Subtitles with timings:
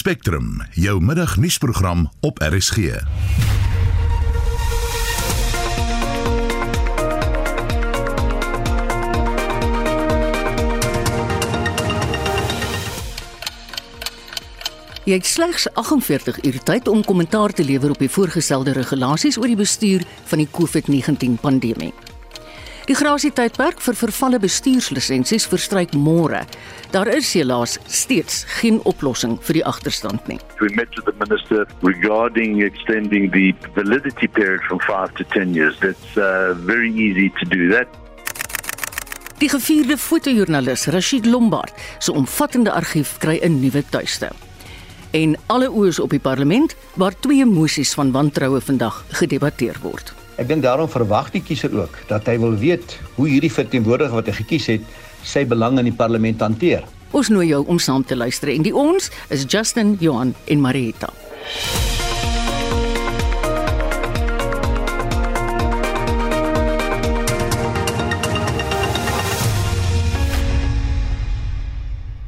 [0.00, 2.76] Spectrum, jou middagnuusprogram op RSG.
[15.04, 19.52] Jy het slegs 48 uur tyd om kommentaar te lewer op die voorgestelde regulasies oor
[19.52, 21.92] die bestuur van die COVID-19 pandemie.
[22.90, 26.40] Die grasietydperk vir vervalle bestuurslisensies verstryk môre.
[26.90, 30.40] Daar is helaas steeds geen oplossing vir die agterstand nie.
[30.58, 35.78] We met with the minister regarding extending the validity period from 5 to 10 years.
[35.78, 37.86] That's uh, very easy to do that.
[39.38, 41.70] Die gevierde fotojoernalis Rashid Lombard
[42.02, 44.34] se omvattende argief kry 'n nuwe tuiste.
[45.14, 50.18] En alle oë is op die parlement waar twee mosies van wantroue vandag gedebatteer word.
[50.40, 54.30] Ek dink daarom verwag die kiezer ook dat hy wil weet hoe hierdie verteenwoordiger wat
[54.30, 54.86] hy gekies het,
[55.20, 56.86] sy belang in die parlement hanteer.
[57.12, 61.12] Ons nooi jou om saam te luister en die ons is Justin, Johan en Marieta.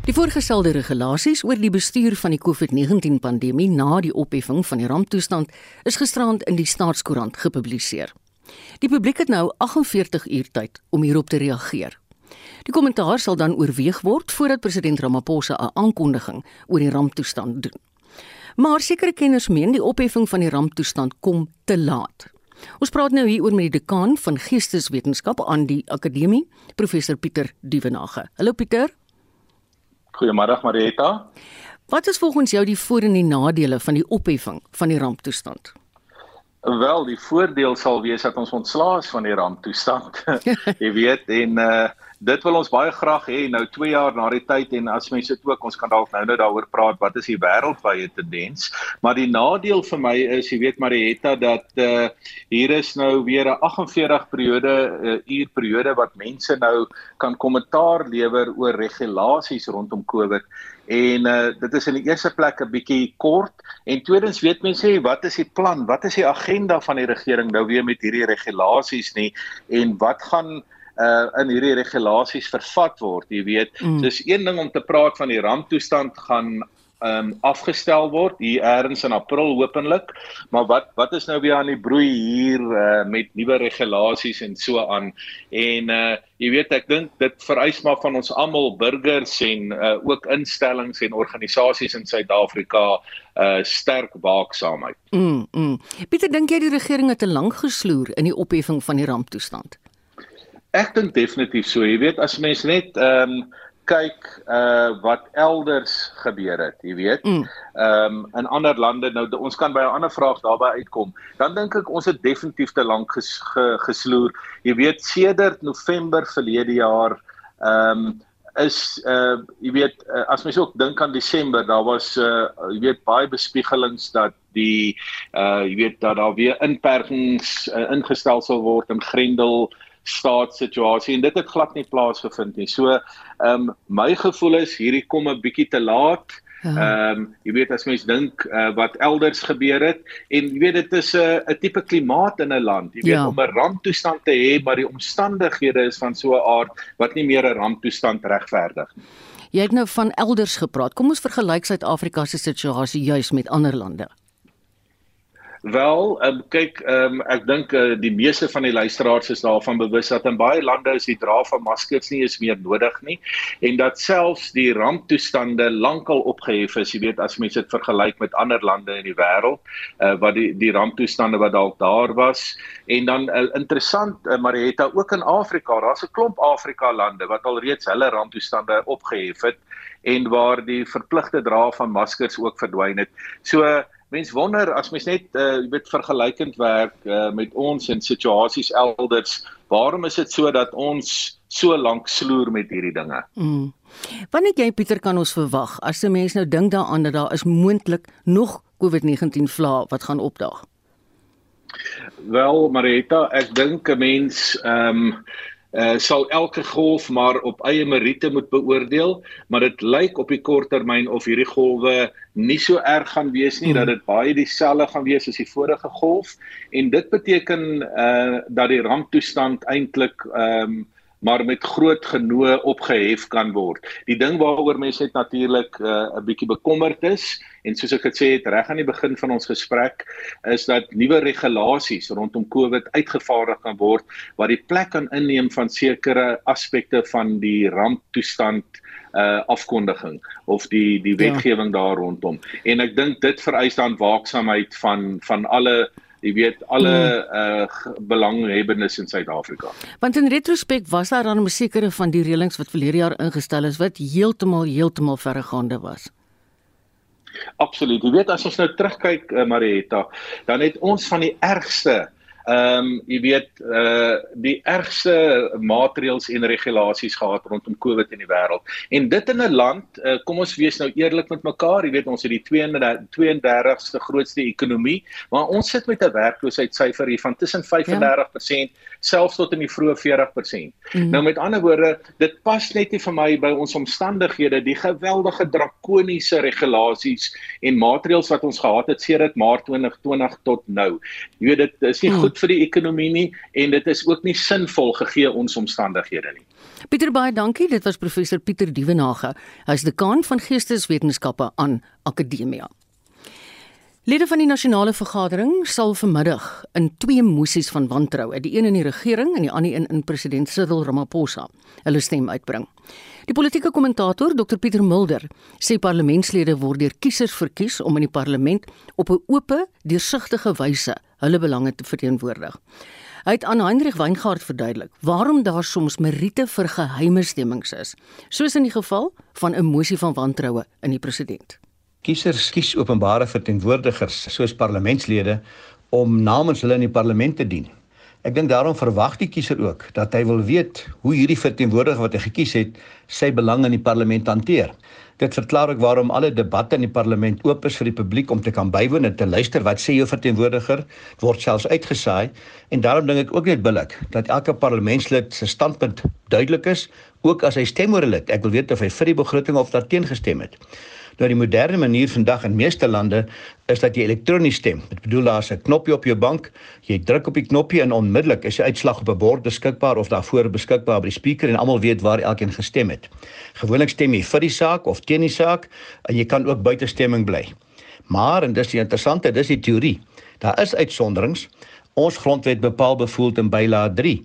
[0.03, 4.89] Die voorgestelde regulasies oor die bestuur van die COVID-19 pandemie na die opheffing van die
[4.91, 5.53] ramptoestand
[5.86, 8.11] is gisterand in die Staatskoerant gepubliseer.
[8.83, 11.95] Die publiek het nou 48 uur tyd om hierop te reageer.
[12.67, 17.78] Die kommentaar sal dan oorweeg word voordat president Ramaphosa 'n aankondiging oor die ramptoestand doen.
[18.56, 22.27] Maar sekere kenners meen die opheffing van die ramptoestand kom te laat.
[22.80, 27.53] Ons praat nou hier oor met die dekaan van Geesteswetenskap aan die Akademie, professor Pieter
[27.61, 28.28] Duvenage.
[28.34, 29.02] Hallo Pieter.
[30.12, 31.27] Goeiemôre Marieta.
[31.88, 35.72] Wat is volgens jou die voor- en die nadele van die opheffing van die ramptoestand?
[36.60, 40.22] Wel, die voordeel sal wees dat ons ontslae is van die ramptoestand.
[40.83, 41.88] Jy weet en uh
[42.23, 45.34] dit wil ons baie graag hê nou 2 jaar na die tyd en as mense
[45.34, 48.69] dit ook ons kan dalk nou nou daaroor praat wat is die wêreldwye tendens?
[49.03, 52.09] Maar die nadeel vir my is jy weet Marietta dat uh
[52.53, 56.86] hier is nou weer 'n 48 periode uh, uur periode wat mense nou
[57.19, 60.42] kan kommentaar lewer oor regulasies rondom Covid.
[60.86, 63.55] En uh dit is in die eerste plek 'n bietjie kort.
[63.85, 65.86] En tweedens weet mense wat is die plan?
[65.86, 69.35] Wat is die agenda van die regering nou weer met hierdie regulasies nie?
[69.69, 70.63] En wat gaan
[71.02, 73.27] uh in hierdie regulasies vervat word.
[73.33, 74.01] Jy weet, mm.
[74.05, 76.63] dis een ding om te praat van die ramptoestand gaan
[77.02, 80.13] um afgestel word hier eers in April hopelik,
[80.55, 84.57] maar wat wat is nou weer aan die broei hier uh met nuwe regulasies en
[84.57, 85.11] so aan.
[85.51, 89.96] En uh jy weet ek dink dit vereis maar van ons almal burgers en uh
[89.98, 92.86] ook instellings en organisasies in Suid-Afrika
[93.34, 94.98] uh sterk waaksaamheid.
[95.11, 95.46] Mm.
[95.52, 95.79] mm.
[96.08, 99.82] Pieter, dink jy die regering het te lank gesloer in die opheffing van die ramptoestand?
[100.72, 101.84] Ek dink definitief so.
[101.84, 103.52] Jy weet as mense net ehm um,
[103.90, 107.24] kyk uh wat elders gebeur het, jy weet.
[107.27, 107.46] Ehm mm.
[107.84, 111.12] um, in ander lande nou ons kan by 'n ander vraag daarby uitkom.
[111.38, 114.33] Dan dink ek ons het definitief te lank ges, ge, gesloer.
[114.62, 117.18] Jy weet sedert November verlede jaar
[117.60, 118.20] ehm um,
[118.60, 122.80] is uh jy weet uh, as mens ook dink aan Desember, daar was uh jy
[122.80, 124.96] weet baie bespiegelings dat die
[125.33, 129.72] uh jy weet dat daar weer inperkings uh, ingestel sal word in Grendel
[130.02, 132.67] staatssituasie en dit het glad nie plaasgevind nie.
[132.67, 136.32] So ehm um, my gevoel is hierdie kom 'n bietjie te laat.
[136.62, 136.70] Ja.
[136.70, 140.00] Ehm um, jy weet as mens dink uh, wat elders gebeur het
[140.31, 142.94] en jy weet dit is 'n uh, 'n tipe klimaat in 'n land.
[142.94, 143.26] Jy weet ja.
[143.26, 147.25] om 'n ramptoestand te hê, maar die omstandighede is van so 'n aard wat nie
[147.25, 149.06] meer 'n ramptoestand regverdig nie.
[149.52, 150.94] Jy het nou van elders gepraat.
[150.94, 154.08] Kom ons vergelyk Suid-Afrika se situasie juis met ander lande.
[155.62, 160.08] Wel, um, kyk, um, ek dink uh, die meeste van die luisteraars is daarvan bewus
[160.11, 163.14] dat in baie lande is die dra van maskers nie eens meer nodig nie
[163.62, 166.96] en dat selfs die ramptoestande lankal opgehef is.
[166.96, 169.62] Jy weet as mense dit vergelyk met ander lande in die wêreld,
[170.02, 172.43] uh, wat die die ramptoestande wat dalk daar was
[172.90, 177.46] en dan uh, interessant, uh, Marietta, ook in Afrika, daar's 'n klomp Afrika lande wat
[177.46, 179.62] al reeds hulle ramptoestande opgehef het
[180.02, 183.11] en waar die verpligte dra van maskers ook verdwyn het.
[183.46, 188.03] So uh, mens wonder as mens net uh weet vergelykend werk uh, met ons in
[188.05, 189.41] situasies elders,
[189.73, 193.23] waarom is dit so dat ons so lank sloer met hierdie dinge?
[193.35, 193.73] Mm.
[194.32, 197.44] Wanneer jy Pieter kan ons verwag as 'n mens nou dink daaraan dat daar is
[197.44, 200.64] moontlik nog COVID-19 vla wat gaan opdaag?
[202.29, 205.25] Wel, Marita, ek dink 'n mens ehm um,
[205.72, 210.40] uh, sal elke golf maar op eie meriete moet beoordeel, maar dit lyk op die
[210.40, 213.80] kort termyn of hierdie golwe nie so erg gaan wees nie, mm.
[213.80, 216.36] dat dit baie dieselfde gaan wees as die vorige golf
[216.70, 220.80] en dit beteken uh dat die ramptoestand eintlik ehm um,
[221.22, 223.86] maar met groot genoe opgehef kan word.
[224.10, 228.32] Die ding waaroor mense net natuurlik uh, 'n bietjie bekommerd is en soos ek gesê
[228.34, 230.02] het reg aan die begin van ons gesprek
[230.50, 234.04] is dat nuwe regulasies rondom COVID uitgevaardig kan word
[234.36, 238.82] wat die plek kan inneem van sekere aspekte van die ramptoestand
[239.12, 241.20] uh afkondiging of die die ja.
[241.28, 241.78] wetgewing ja.
[241.78, 242.40] daar rondom.
[242.64, 245.90] En ek dink dit vereis dan waaksaamheid van van alle
[246.22, 247.66] jy weet alle hmm.
[247.66, 249.72] uh belanghebbendes in Suid-Afrika.
[250.00, 253.64] Want in retrospek was daar dan 'n sekere van die reëlings wat verlede jaar ingestel
[253.64, 256.10] is wat heeltemal heeltemal verregaande was.
[257.56, 258.02] Absoluut.
[258.02, 260.06] Jy weet as ons nou terugkyk uh, Marietta,
[260.46, 262.10] dan het ons van die ergste
[262.44, 265.14] ehm um, jy weet uh die ergste
[265.60, 268.62] maatreëls en regulasies gehad rondom COVID in die wêreld.
[268.90, 272.06] En dit in 'n land, uh, kom ons wees nou eerlik met mekaar, jy weet
[272.06, 277.62] ons het die 32ste grootste ekonomie, maar ons sit met 'n werkloosheidssyfer hier van tussen
[277.62, 278.96] 35% ja.
[279.00, 280.72] selfs tot in die vroeë 40%.
[280.92, 281.10] Mm.
[281.10, 285.48] Nou met ander woorde, dit pas net nie vir my by ons omstandighede die geweldige
[285.50, 287.30] drakoniese regulasies
[287.60, 290.98] en maatreëls wat ons gehad het sedert Maart 2020 tot nou.
[291.38, 292.20] Jy weet dit is nie mm.
[292.20, 296.32] goed goed vir die ekonomie nie en dit is ook nie sinvol gegee ons omstandighede
[296.34, 296.46] nie.
[296.88, 297.69] Pieter baie dankie.
[297.69, 299.34] Dit was professor Pieter Dievenage.
[299.67, 302.69] Hy is dekaan van Geesteswetenskappe aan Akademia.
[304.02, 308.75] Lede van die nasionale vergadering sal vanmiddag in twee moesies van wantroue, die een in
[308.75, 311.44] die regering en die ander een in president Cyril Ramaphosa,
[311.84, 312.66] hulle stem uitbring.
[313.31, 315.28] Die politieke kommentator Dr Pieter Mulder
[315.62, 318.66] sê parlementslede word deur kiesers verkies om in die parlement
[318.96, 319.54] op 'n oop,
[319.87, 322.58] deursigtige wyse hulle belange te verteenwoordig.
[323.25, 327.94] Hy het aan Hendrik Weingart verduidelik waarom daar soms meriete vir geheime stemmings is,
[328.28, 331.58] soos in die geval van 'n mosie van wantroue in die president.
[332.02, 335.37] Kiesers kies openbare verteenwoordigers soos parlementslede
[335.94, 337.69] om namens hulle in die parlement te dien.
[338.26, 342.16] Ek dink daarom verwag die kiezer ook dat hy wil weet hoe hierdie verteenwoordiger wat
[342.19, 344.72] hy gekies het, sy belange in die parlement hanteer.
[345.22, 348.43] Dit verklaar ook waarom alle debatte in die parlement oop is vir die publiek om
[348.43, 350.82] te kan bywoon en te luister wat sê jou verteenwoordiger
[351.22, 352.32] word selfs uitgesaai
[352.75, 356.02] en daarom dink ek ook net billik dat elke parlementslid se standpunt
[356.34, 356.88] duidelik is
[357.22, 359.54] ook as hy stem oor 'n lid ek wil weet of hy vir die begroting
[359.54, 360.58] of daarteen gestem het
[361.20, 363.25] Nou die moderne manier vandag in meeste lande
[363.73, 364.81] is dat jy elektronies stem.
[364.88, 366.50] Dit bedoel daar's 'n knoppie op jou bank,
[366.82, 370.09] jy druk op die knoppie en onmiddellik is die uitslag op 'n bord beskikbaar of
[370.09, 373.09] daarvoor beskikbaar by die speaker en almal weet waar elkeen gestem het.
[373.55, 375.69] Gewoonlik stem jy vir die saak of teen die saak
[376.09, 377.53] en jy kan ook buite stemming bly.
[378.06, 380.00] Maar en dis die interessante, dis die teorie.
[380.38, 381.49] Daar is uitsonderings.
[381.94, 384.25] Ons grondwet bepaal bevoeld in byla 3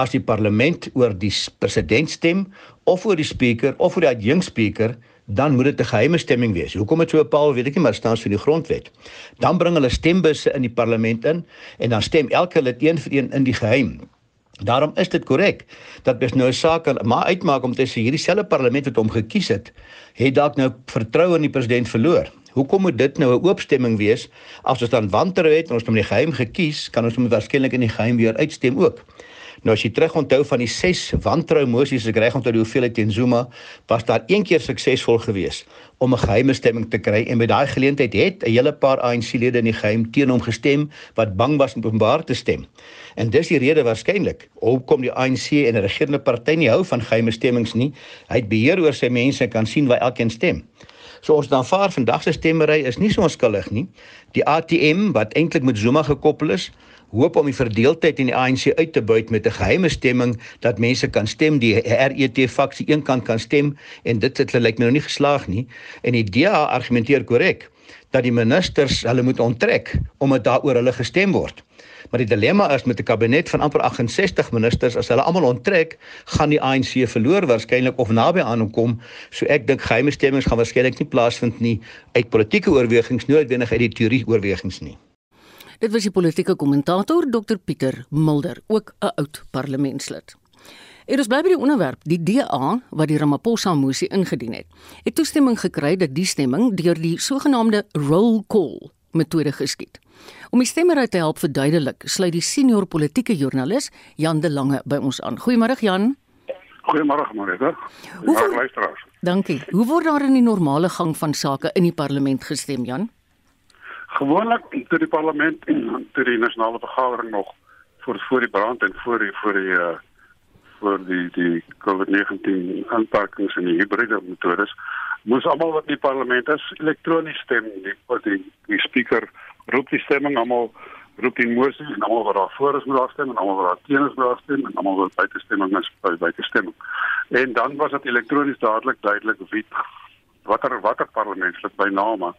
[0.00, 2.46] as die parlement oor die president stem
[2.84, 4.96] of oor die speaker of oor die adjunct speaker
[5.34, 6.74] dan moet dit 'n geheime stemming wees.
[6.74, 8.90] Hoekom dit so bepaal, weet ek nie, maar staan vir die grondwet.
[9.38, 11.44] Dan bring hulle stembusse in die parlement in
[11.78, 14.00] en dan stem elke lid een vir een in die geheim.
[14.62, 15.64] Daarom is dit korrek
[16.02, 18.96] dat bes nou 'n saak kan maar uitmaak om te sê hierdie selfe parlement wat
[18.96, 19.72] hom gekies het,
[20.12, 22.30] het dalk nou vertroue in die president verloor.
[22.52, 24.28] Hoekom moet dit nou 'n oop stemming wees
[24.62, 27.28] as ons dan wantroue het en ons hom in die geheim gekies, kan ons hom
[27.28, 29.04] waarskynlik in die geheim weer uitstem ook.
[29.60, 32.94] Nou as jy terug onthou van die 6 wantrou mosies ek reg onthou die hoeveelheid
[32.96, 33.42] teen Zuma,
[33.92, 35.66] was daar een keer suksesvol geweest
[36.00, 39.58] om 'n geheime stemming te kry en by daai geleentheid het 'n hele paar ANC-lede
[39.58, 42.66] in die geheim teen hom gestem wat bang was om openbaar te stem.
[43.16, 47.02] En dis die rede waarskynlik hoekom die ANC en 'n regerende party nie hou van
[47.02, 47.92] geheime stemmings nie.
[48.28, 50.64] Hy het beheer oor sy mense en kan sien waar elkeen stem.
[51.20, 53.86] So ons dan vaar vandag se stemmery is nie so onskuldig nie.
[54.32, 56.70] Die ATM wat eintlik met Zuma gekoppel is,
[57.10, 60.78] hoop om die verdeeldheid in die ANC uit te buit met 'n geheime stemming dat
[60.78, 64.78] mense kan stem die RET faksie een kant kan stem en dit het hulle lyk
[64.78, 65.66] my nou nie geslaag nie
[66.02, 67.70] en die DA argumenteer korrek
[68.10, 71.64] dat die ministers hulle moet onttrek omdat daaroor hulle gestem word.
[72.10, 75.98] Maar die dilemma is met 'n kabinet van amper 68 ministers as hulle almal onttrek,
[76.24, 79.00] gaan die ANC verloor waarskynlik of naby aan hom kom.
[79.30, 81.80] So ek dink geheime stemmings gaan waarskynlik nie plaasvind nie
[82.12, 84.96] uit politieke oorwegings, noodwendig uit die teorie oorwegings nie.
[85.80, 90.36] Dit was die politieke kommentator Dr Pieter Mulder, ook 'n oud parlementslid.
[91.06, 94.66] En ons bly by die onderwerp, die DA wat die Ramaphosa moesie ingedien het.
[95.04, 99.98] Het toestemming gekry dat die stemming deur die sogenaamde roll call metode geskied.
[100.50, 104.96] Om die stemmery te help verduidelik, sluit die senior politieke joernalis Jan de Lange by
[104.96, 105.38] ons aan.
[105.38, 106.16] Goeiemôre Jan.
[106.82, 107.74] Goeiemôre Marita.
[108.24, 109.06] Hoe luisteraars?
[109.20, 109.62] Dankie.
[109.70, 113.10] Hoe word daar in die normale gang van sake in die parlement gestem, Jan?
[114.18, 117.52] Gewoonlik toe die parlement en toe die nasionale vergadering nog
[117.98, 119.96] voor voor die brand en voor die voor die uh
[120.80, 124.72] voor die die COVID-19 aanpakkings en die hybride metodes
[125.22, 129.28] moes almal wat in die parlement is elektronies stem die die, die speaker
[129.66, 130.72] roep die stemming almal
[131.20, 133.82] roep die mosie en almal wat daarvoor is moet daar stem en almal wat daar
[133.86, 136.74] teen is moet daar stem en almal wat buite stemming is by buite stemming.
[137.28, 139.64] En dan was dit elektronies dadelik duidelik wie
[140.42, 142.34] watter watter parlementslid by name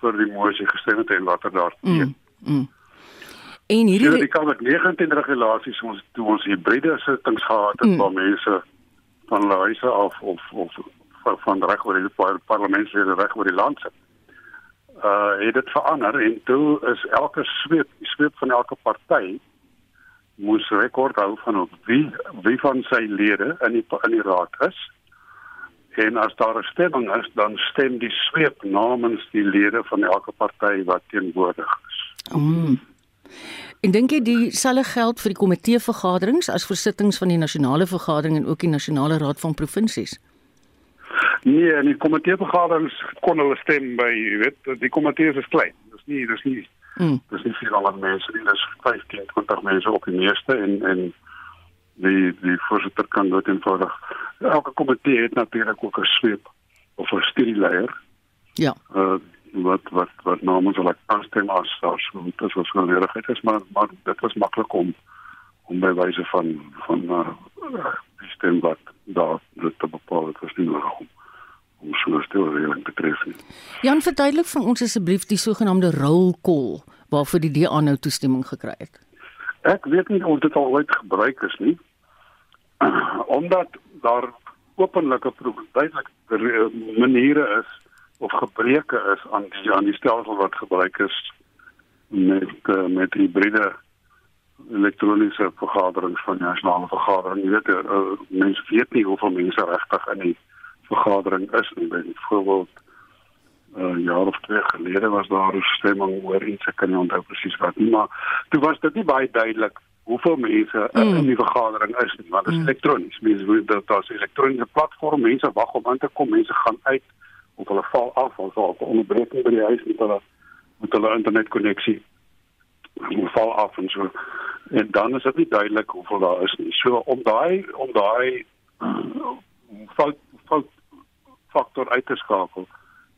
[0.00, 2.14] vir die mosie gestem het en watter daar teen.
[2.38, 2.68] Mm, mm.
[3.70, 7.96] En hierdie so, die COVID-19 regulasies ons toe ons hybride sittings gehad het mm.
[8.02, 8.62] waar mense
[9.30, 10.78] van huise af of of
[11.22, 13.94] van, van reg oor die parlementslede reg oor die land sit
[15.04, 19.38] uh het dit verander en toe is elke sweep sweep van elke party
[20.34, 22.10] moes rekord hou van wie
[22.42, 24.80] wie van sy lede in die in die raad is
[25.96, 30.32] en as daar 'n stemming is dan stem die sweep namens die lede van elke
[30.32, 32.32] party wat teenwoordig is.
[32.34, 32.80] Mm.
[33.80, 37.86] En dink jy dieselfde geld vir die komitee vergaderings as vir sittings van die nasionale
[37.86, 40.20] vergadering en ook die nasionale raad van provinsies?
[41.42, 45.72] Nee, in die komiteevergaderings kon hulle stem by, jy weet, die komitee is klein.
[45.94, 46.58] Dis nie dis nie
[46.98, 47.16] mm.
[47.32, 51.02] dis nie veel ander mense nie, dis 15, 20 mense op die meeste en en
[52.04, 53.92] die die voorsitter kan dit eenvoudig.
[54.38, 56.48] Elke komitee het natuurlik ook 'n sweep
[56.94, 58.00] of 'n studieleier.
[58.54, 58.74] Ja.
[58.94, 59.18] Uh
[59.52, 63.60] wat wat wat namens hulle kan stem as as dit is wat nodig is, maar
[63.72, 64.94] maar dit was maklik om
[65.62, 67.28] om by wyse van van uh,
[68.18, 71.08] stem wat daar dit te bepaal het was nie nodig om
[71.80, 73.34] om so stil reëling te tref nie.
[73.82, 78.74] Jan verduidelik vir ons asseblief die sogenaamde roll call waarvoor die DA nou toestemming gekry
[78.78, 79.00] het.
[79.62, 81.78] Ek weet nie of dit al ooit gebruik is nie.
[83.38, 83.68] Omdat
[84.02, 84.32] daar
[84.74, 85.32] openlike
[85.72, 86.10] duidelike
[86.98, 87.70] maniere is
[88.18, 91.32] of gebreke is aan die aan die stelsel wat gebruik is
[92.08, 93.72] met uh, met hybride
[94.70, 97.44] elektroniese vergaderings van nasionale vergadering.
[97.44, 100.36] Jy weet, uh, mense weet nie hoeveel mense regtig in die
[100.90, 101.88] vergadering is nie.
[101.88, 102.68] Byvoorbeeld
[103.76, 106.98] 'n uh, jaar of twee gelede was daar 'n stemming oor iets ek kan nie
[106.98, 108.08] onthou presies wat nie, maar
[108.48, 109.78] toe was dit nie baie duidelik
[110.10, 111.16] hoeveel mense uh, mm.
[111.16, 112.68] in die vergadering is nie, want dit is mm.
[112.68, 113.18] elektronies.
[113.20, 116.78] Mense weet dat daar 'n elektroniese platform, mense wag om aan te kom, mense gaan
[116.82, 117.02] uit
[117.54, 120.20] of hulle val af of so 'n onderbreking by die huis met hulle
[120.80, 122.02] met hulle internetkonneksie.
[123.00, 124.10] Hulle val af en so
[124.70, 126.72] en dan is dit nie duidelik hoeveel daar is nie.
[126.72, 128.44] So om daai om daai
[128.80, 129.06] uh,
[129.96, 130.68] fout fout
[131.48, 132.68] faktor uit te skakel.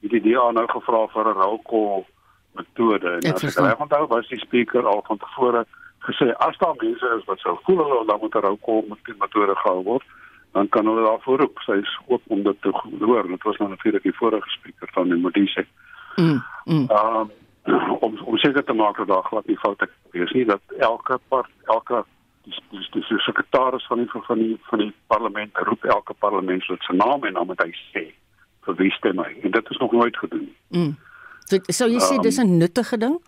[0.00, 2.04] Het die DA nou gevra vir 'n roll call
[2.52, 5.66] metode en as ek reg onthou was die spreker al van tevore
[6.06, 8.85] gesê as daar mense is wat sou voel hulle dan moet 'n roll call
[9.18, 10.06] metode gehou word
[10.52, 13.68] dan kan hulle daarvoor roep sy is oop om dit te hoor dit was nou
[13.68, 15.66] natuurlik die vorige spreker van die Modise.
[16.16, 16.42] Mm.
[16.64, 16.88] mm.
[16.90, 17.30] Um,
[18.04, 21.50] om om seker te maak dat daar glad nie foute is nie dat elke part
[21.64, 22.04] elke
[22.44, 26.82] die die, die, die sekretaris van die van die van die parlement roep elke parlementslid
[26.82, 28.04] se naam en dan moet hy sê
[28.66, 30.49] vir wie stem hy en dit is nog nooit gedoen.
[30.68, 30.97] Mm.
[31.47, 33.21] So so jy sê um, dis 'n nuttige ding?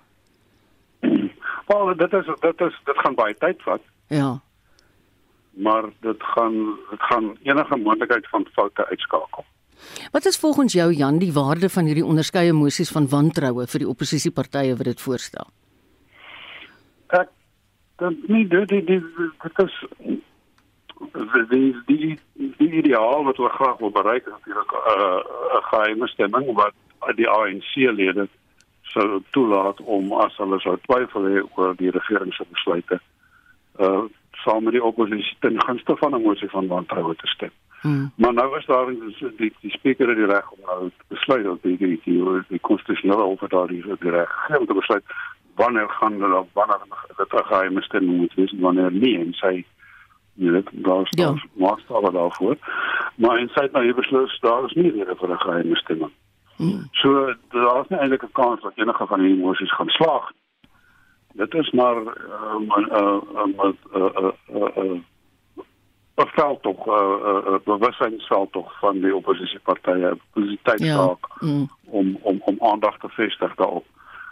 [1.75, 3.83] Wel dit is dit is dit gaan baie tyd vat.
[4.07, 4.31] Ja.
[5.67, 6.55] Maar dit gaan
[6.91, 9.45] dit gaan enige moontlikheid van foute uitskakel.
[10.11, 13.89] Wat is volgens jou Jan die waarde van hierdie onderskeie emosies van wantroue vir die
[13.89, 15.51] oppositiepartye wat dit voorstel?
[17.07, 17.29] Ek
[18.03, 19.75] dink nie dit dit dit is
[21.51, 22.15] die die
[22.59, 26.75] die ideaal wat hulle graag wil bereik is natuurlik 'n uh, geheime stemming wat
[27.19, 28.29] die ANC-lede
[28.95, 33.01] sou toelaat om as hulle sou twyfel hê oor die regering se besluite
[33.79, 34.05] uh
[34.45, 37.53] saam met die oppositie ten gunste van 'n mosie van wantroue te stem.
[37.81, 38.13] Hmm.
[38.17, 41.63] Maar nou is daar die die, spreker het die reg om nou te besluit dat
[41.63, 45.05] die die die, die konstitusionele hof daar die, die reg om te besluit
[45.55, 46.81] wanneer gaan hulle op wanneer
[47.17, 49.65] dit 'n geheime stemming moet wees en wanneer nie en sy
[50.35, 51.35] jy weet daar is ja.
[51.53, 52.57] maatstawwe daarvoor
[53.15, 56.13] maar in sy nou besluit daar is nie rede vir 'n geheime stemming
[56.57, 56.89] hmm.
[56.93, 60.31] so daar is nie eintlik 'n kans dat enige van hierdie emosies gaan slaag
[61.35, 62.09] dit is maar 'n
[62.59, 63.77] 'n 'n
[64.53, 65.05] 'n
[66.15, 71.17] 'n veld tog 'n bewussynsveld tog van die oppositiepartye positiwiteit ja.
[71.41, 71.69] mm.
[71.85, 73.87] om om om aandag te vestig daarop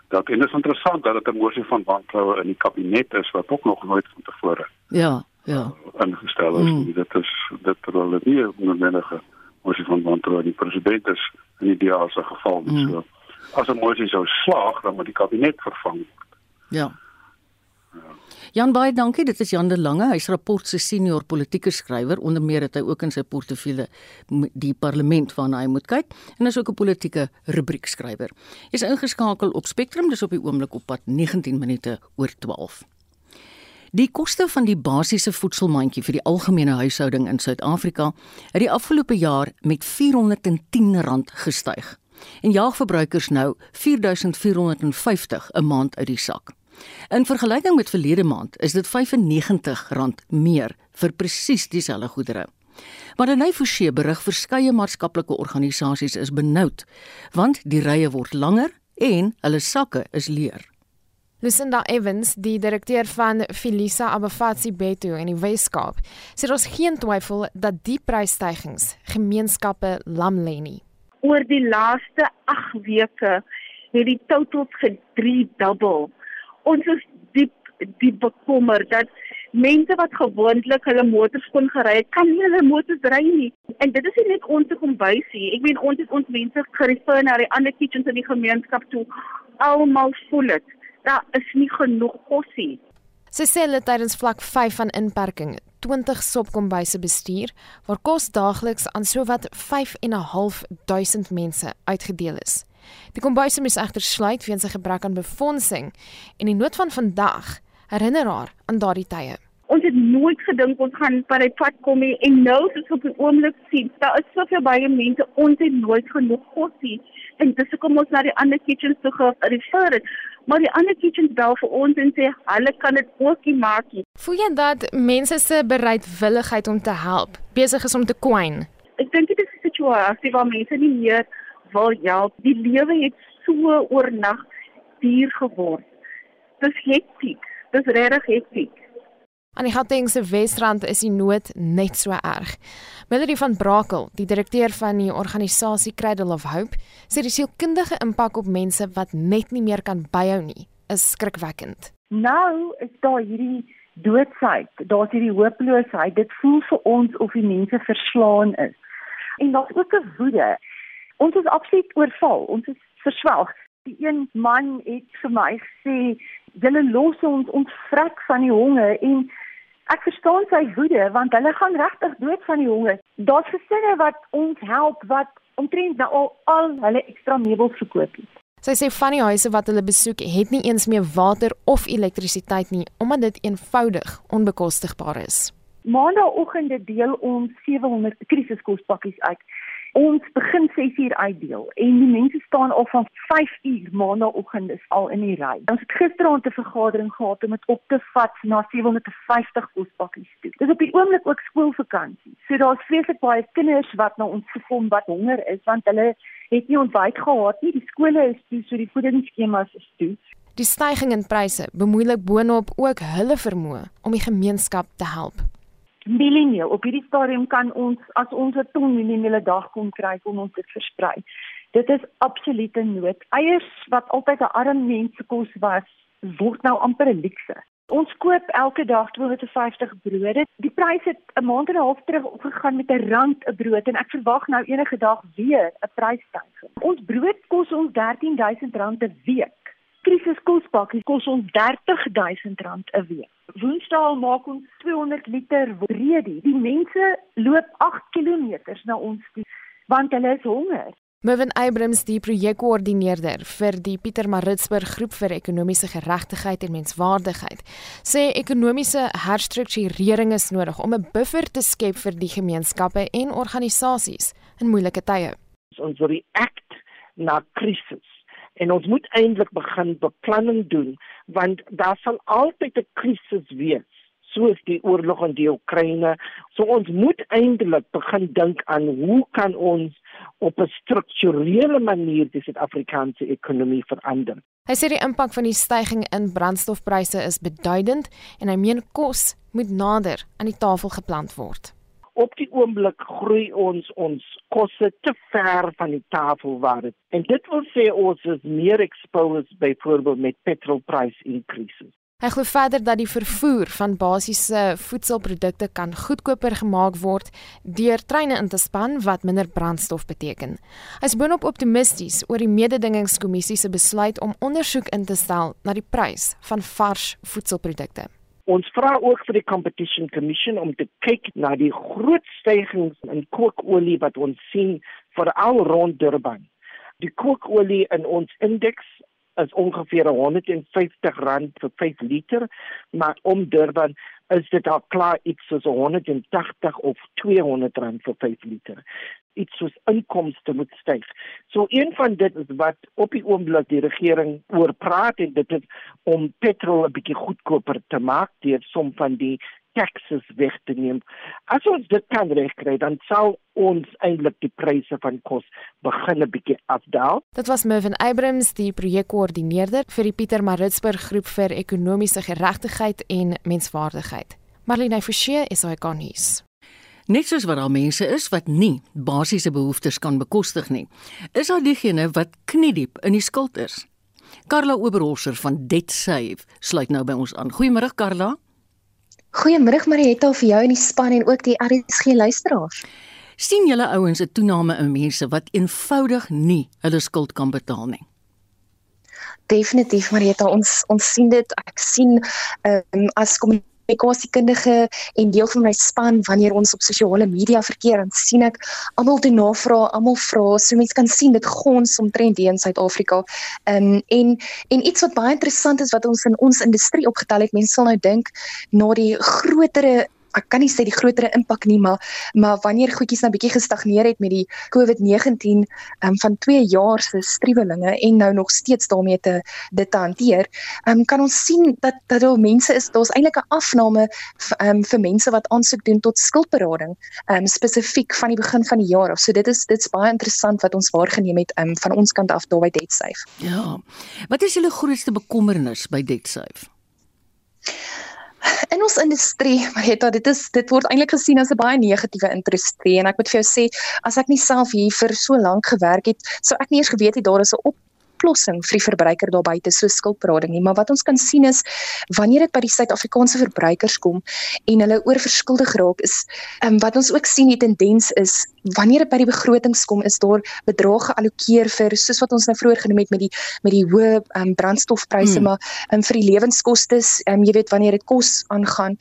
[0.08, 3.30] dat en dit is interessant dat dit 'n mosie van wantroue in die kabinet is
[3.30, 6.92] wat ook nog nooit van tevore ja ja ingestel is mm.
[6.92, 9.20] dit is dit terwyl dit nie 'n noodwendige
[9.62, 11.32] mosie van wantroue die president is
[11.62, 12.90] in die DA se geval mm.
[12.90, 13.04] so
[13.60, 16.30] as 'n mosie sou slaag dan moet die kabinet vervang word
[16.70, 16.90] ja
[18.52, 19.24] Jan baie dankie.
[19.24, 20.10] Dit is Jan de Lange.
[20.10, 22.20] Hy's rapport se senior politieke skrywer.
[22.20, 23.86] Onder meer het hy ook in sy portefeulje
[24.28, 28.28] die parlement waarna hy moet kyk en is ook 'n politieke rubriekskrywer.
[28.70, 32.84] Jy's ingeskakel op Spectrum, dis op die oomblik op pad 19 minute oor 12.
[33.92, 38.06] Die koste van die basiese voedselmandjie vir die algemene huishouding in Suid-Afrika
[38.54, 41.90] het die afgelope jaar met R410 gestyg
[42.40, 46.54] en jaag verbruikers nou 4450 'n maand uit die sak.
[47.10, 52.46] In vergelyking met verlede maand is dit R95 meer vir presies dieselfde goedere.
[53.16, 56.84] Madeleine Forsie berig verskeie maatskaplike organisasies is benoud
[57.32, 60.71] want die rye word langer en hulle sakke is leer.
[61.42, 65.96] Lucinda Evans, die direkteur van Filisa Abafatsi Beto in die Weskaap,
[66.38, 70.76] sê ons geen twyfel dat die prysstygings gemeenskappe lam lê nie.
[71.26, 76.06] Oor die laaste 8 weke het die totals gedriedubbel.
[76.70, 77.02] Ons is
[77.34, 79.10] diep diep bekommer dat
[79.50, 83.48] mense wat gewoonlik hulle motors kon gery het, kan nie hulle motors ry nie.
[83.82, 85.50] En dit is nie net ons te kombuisie.
[85.58, 89.02] Ek weet ons het ons mense gerefer na die ander kitchens in die gemeenskap toe.
[89.66, 92.80] Almal voel dit daar is nie genoeg kos nie.
[93.32, 95.54] Sy sê hulle tydens vlak 5 van inperking
[95.84, 97.52] 20 sopkombuise bestuur
[97.86, 102.64] waar kos daagliks aan sowat 5 en 'n half duisend mense uitgedeel is.
[103.12, 105.94] Die kombuise moes egter sluit weens 'n gebrek aan befondsing
[106.36, 109.36] en die nood van vandag herinner haar aan daardie tye.
[109.72, 113.06] Ons het nooit gedink ons gaan by die pad kom nie en nou soos op
[113.06, 116.98] die oomblik sien, daar is soveel baie mense ons het nooit genoeg kos nie
[117.40, 120.10] en dis hoekom ons na die ander kitchens toe gerefer het
[120.46, 123.86] maar die ander kitchens bel vir ons en sê hulle kan dit ook nie maak
[123.96, 124.04] nie.
[124.24, 128.62] Voel jy dat mense se bereidwilligheid om te help besig is om te kwyn?
[129.02, 131.24] Ek dink dit is 'n situasie waar mense nie meer
[131.72, 132.32] wil help.
[132.42, 133.14] Die lewe het
[133.46, 134.44] so oornag
[135.00, 135.84] duur geword.
[136.60, 137.40] Dis hektiek.
[137.72, 138.81] Dis regtig hektiek.
[139.54, 142.54] Aan die Gautengse Wesrand is die nood net so erg.
[143.10, 146.78] Melody van Brakel, die direkteur van die organisasie Cradle of Hope,
[147.12, 151.90] sê die sielkundige impak op mense wat net nie meer kan byhou nie, is skrikwekkend.
[152.08, 153.60] Nou is daar hierdie
[154.08, 156.16] doodsheid, daar's hierdie hooploosheid.
[156.16, 158.72] Dit voel vir ons of die mense verslaan is.
[159.36, 160.56] En daar's ook 'n woede.
[161.20, 162.48] Ons is absoluut oorval.
[162.48, 163.52] Ons is verswelg.
[163.84, 166.16] Die een man het vir my gesê,
[166.52, 169.30] "Julle los ons ons vrek van die honger en
[169.90, 173.00] Ek verstaan sy woede want hulle gaan regtig dood van die honger.
[173.16, 178.38] Daar's gesinne wat ons help wat omtrent nou al al hulle ekstra meubels verkoop het.
[178.62, 182.70] Sy sê van die huise wat hulle besoek het nie eens meer water of elektrisiteit
[182.70, 185.50] nie omdat dit eenvoudig onbekostigbaar is.
[185.82, 189.42] Maandagooggende deel ons 700 krisiskospakkies uit.
[189.92, 194.84] Ons begin 6 uur uitdeel en die mense staan al van 5 uur maandagooggend is
[194.88, 195.60] al in die ry.
[195.72, 200.52] Ons het gisteraand 'n vergadering gehad om dit op te vat na 750 kospakkies toe.
[200.56, 202.34] Dis op die oomblik ook skoolvakansie.
[202.48, 206.16] So daar's vreeslik baie kinders wat na ons gekom wat honger is want hulle
[206.48, 207.72] het nie ontbyt gehad nie.
[207.72, 210.16] Die skole is toe, so die voedingsskemas is toe.
[210.54, 215.36] Die stygings in pryse bemoeilik boonop ook hulle vermoë om die gemeenskap te help
[216.04, 216.68] mieliemeel.
[216.68, 220.38] Op hierdie stadium kan ons as ons 'n ton mieliemeel 'n dag kon kry, kon
[220.38, 221.22] ons dit versprei.
[221.70, 223.24] Dit is absolute nood.
[223.28, 225.88] Eiers wat altyd 'n arm mense kos was,
[226.38, 227.56] word nou amper 'n luukse.
[227.92, 230.46] Ons koop elke dag 250 brode.
[230.64, 233.86] Die pryse het 'n maand en 'n half terug opgegaan met 'n rand 'n brood
[233.88, 236.72] en ek verwag nou enige dag weer 'n prysstyging.
[236.80, 239.61] Ons brood kos ons R13000 'n week
[240.06, 243.30] krisiskospakkies kos ons R30000 'n week.
[243.60, 246.40] Woensdae maak ons 200 liter redi.
[246.42, 249.44] Die mense loop 8 km na ons toe
[249.86, 250.92] want hulle is honger.
[251.22, 257.62] Mervin Abrams, die projekkoördineerder vir die Pieter Maritzburg groep vir ekonomiese geregtigheid en menswaardigheid,
[258.02, 264.34] sê ekonomiese herstrukturering is nodig om 'n buffer te skep vir die gemeenskappe en organisasies
[264.60, 265.30] in moeilike tye.
[265.78, 266.70] Ons react
[267.14, 268.11] na krisis
[268.54, 273.88] en ons moet eintlik begin beplanning doen want daar sal altyd 'n krisis wees
[274.32, 276.16] soos die oorlog in die Oekraïne.
[276.56, 279.92] So ons moet eintlik begin dink aan hoe kan ons
[280.38, 284.36] op 'n strukturele manier die Suid-Afrikaanse ekonomie verander.
[284.68, 288.08] Hy sê die impak van die stygings in brandstofpryse is beduidend
[288.40, 291.74] en hy meen kos moet nader aan die tafel geplant word
[292.12, 297.24] op die oomblik groei ons ons kosse te ver van die tafel waar dit en
[297.28, 301.92] dit wil sê ons is meer exposed byvoorbeeld met petrol price increases.
[302.22, 307.32] Hy glo verder dat die vervoer van basiese voedselprodukte kan goedkoper gemaak word
[307.80, 310.54] deur treine in te span wat minder brandstof beteken.
[311.02, 315.74] Hy is boonop optimisties oor die mededingingskommissie se besluit om ondersoek in te stel na
[315.74, 318.06] die prys van vars voedselprodukte.
[318.52, 323.22] Ons vra ook vir die Competition Commission om te kyk na die groot stygings in
[323.32, 324.74] kookolie wat ons sien
[325.16, 326.42] veral rond Durban.
[327.00, 328.90] Die kookolie in ons indeks
[329.40, 331.22] is ongeveer R150
[331.62, 332.44] vir 5 liter,
[332.90, 333.96] maar om Durban
[334.32, 338.84] is dit al klaar iets soos 180 of 200 rand vir 5 liter
[339.34, 341.04] iets soos inkomste moet styg.
[341.52, 345.56] So een van dit is wat op die oomblik die regering oor praat en dit
[345.58, 345.64] is
[346.02, 349.38] om petrol 'n bietjie goedkoper te maak deur som van die
[349.78, 351.00] taxes weg te neem.
[351.44, 355.44] As ons dit kan regkry, dan sal ons eintlik die pryse van kos
[355.82, 357.22] begin 'n bietjie afdaal.
[357.34, 363.36] Dit was Mervin Abrams, die projekkoördineerder vir die Pieter Maritzburg groep vir ekonomiese geregtigheid en
[363.44, 364.36] menswaardigheid.
[364.64, 366.44] Marlene Forsie is hy kan hier's.
[367.06, 370.86] Net soos wat daar mense is wat nie basiese behoeftes kan bekostig nie,
[371.34, 373.86] is daar diegene wat kniediep in die skuld is.
[374.46, 377.50] Karla Oberholzer van Debt Save sluit nou by ons aan.
[377.52, 378.36] Goeiemôre Karla.
[379.32, 382.82] Goeiemôre Marietta vir jou en die span en ook die RSG luisteraars.
[383.36, 388.06] sien julle ouens 'n toename in mense wat eenvoudig nie hulle skuld kan betaal nie?
[389.46, 391.54] Definitief Marietta, ons ons sien dit.
[391.66, 392.20] Ek sien
[392.62, 393.38] ehm um, as
[393.86, 398.58] kommunikasiekundige en deel van my span wanneer ons op sosiale media verkeer en sien ek
[398.94, 403.22] almal doen navrae, almal vra, so mense kan sien dit gons omtrent hier in Suid-Afrika.
[403.64, 404.36] Ehm um, en
[404.68, 407.84] en iets wat baie interessant is wat ons in ons industrie opgetel het, mense sal
[407.84, 408.30] nou dink
[408.70, 412.00] na die grotere ek kan nie sê die groter impak nie, maar
[412.34, 415.64] maar wanneer goedjies nou bietjie gestagneer het met die COVID-19
[416.04, 419.40] um, van 2 jaar se striwelinge en nou nog steeds daarmee te
[419.70, 420.48] dit te hanteer,
[420.88, 424.08] um, kan ons sien dat dat daar mense is, daar's eintlik 'n afname
[424.58, 428.88] um, vir mense wat aansoek doen tot skuldberading, um, spesifiek van die begin van die
[428.88, 429.18] jaar af.
[429.18, 432.46] So dit is dit's baie interessant wat ons waargeneem het um, van ons kant af
[432.46, 433.26] daar by DebtSafe.
[433.36, 433.78] Ja.
[434.28, 436.70] Wat is julle grootste bekommernis by DebtSafe?
[438.72, 442.98] In ons industrie, Marita, dit is dit word eintlik gesien as 'n baie negatiewe industrie.
[443.00, 443.68] En ek moet vir jou sê,
[444.08, 447.18] as ek nie self hier vir so lank gewerk het, sou ek nie eens geweet
[447.20, 447.62] het daar is 'n
[448.22, 450.62] oplossing vir die verbruiker daar buite so skuldberading nie.
[450.62, 451.62] Maar wat ons kan sien is
[452.16, 454.22] wanneer dit by die Suid-Afrikaanse verbruikers kom
[454.64, 456.24] en hulle oorverskuldig raak is
[456.64, 458.46] um, wat ons ook sien die tendens is
[458.76, 462.54] wanneer dit by die begrotings kom is daar bedrae geallokeer vir soos wat ons nou
[462.58, 463.30] vroeër genoem het met die
[463.66, 465.48] met die hoë um, brandstofpryse hmm.
[465.50, 468.96] maar um, vir die lewenskoste um, jy weet wanneer dit kos aangaan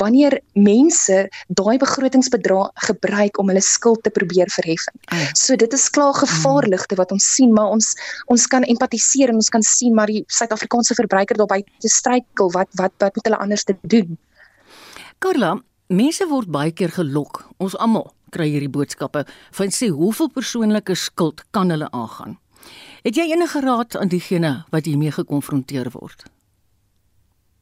[0.00, 4.86] wanneer mense daai begrotingsbedrag gebruik om hulle skuld te probeer verhef.
[5.08, 5.28] Hmm.
[5.34, 7.94] So dit is klaar gevaarligte wat ons sien maar ons
[8.32, 12.68] ons kan empatiseer en ons kan sien maar die Suid-Afrikaanse verbruiker daarby te struikel wat
[12.80, 14.18] wat wat moet hulle anders te doen.
[15.18, 15.56] Carla,
[15.88, 17.46] mense word baie keer gelok.
[17.62, 19.24] Ons almal kry hierdie boodskappe
[19.58, 22.38] van sê hoeveel persoonlike skuld kan hulle aangaan.
[23.06, 26.26] Het jy enige raad aan diegene wat hiermee gekonfronteer word?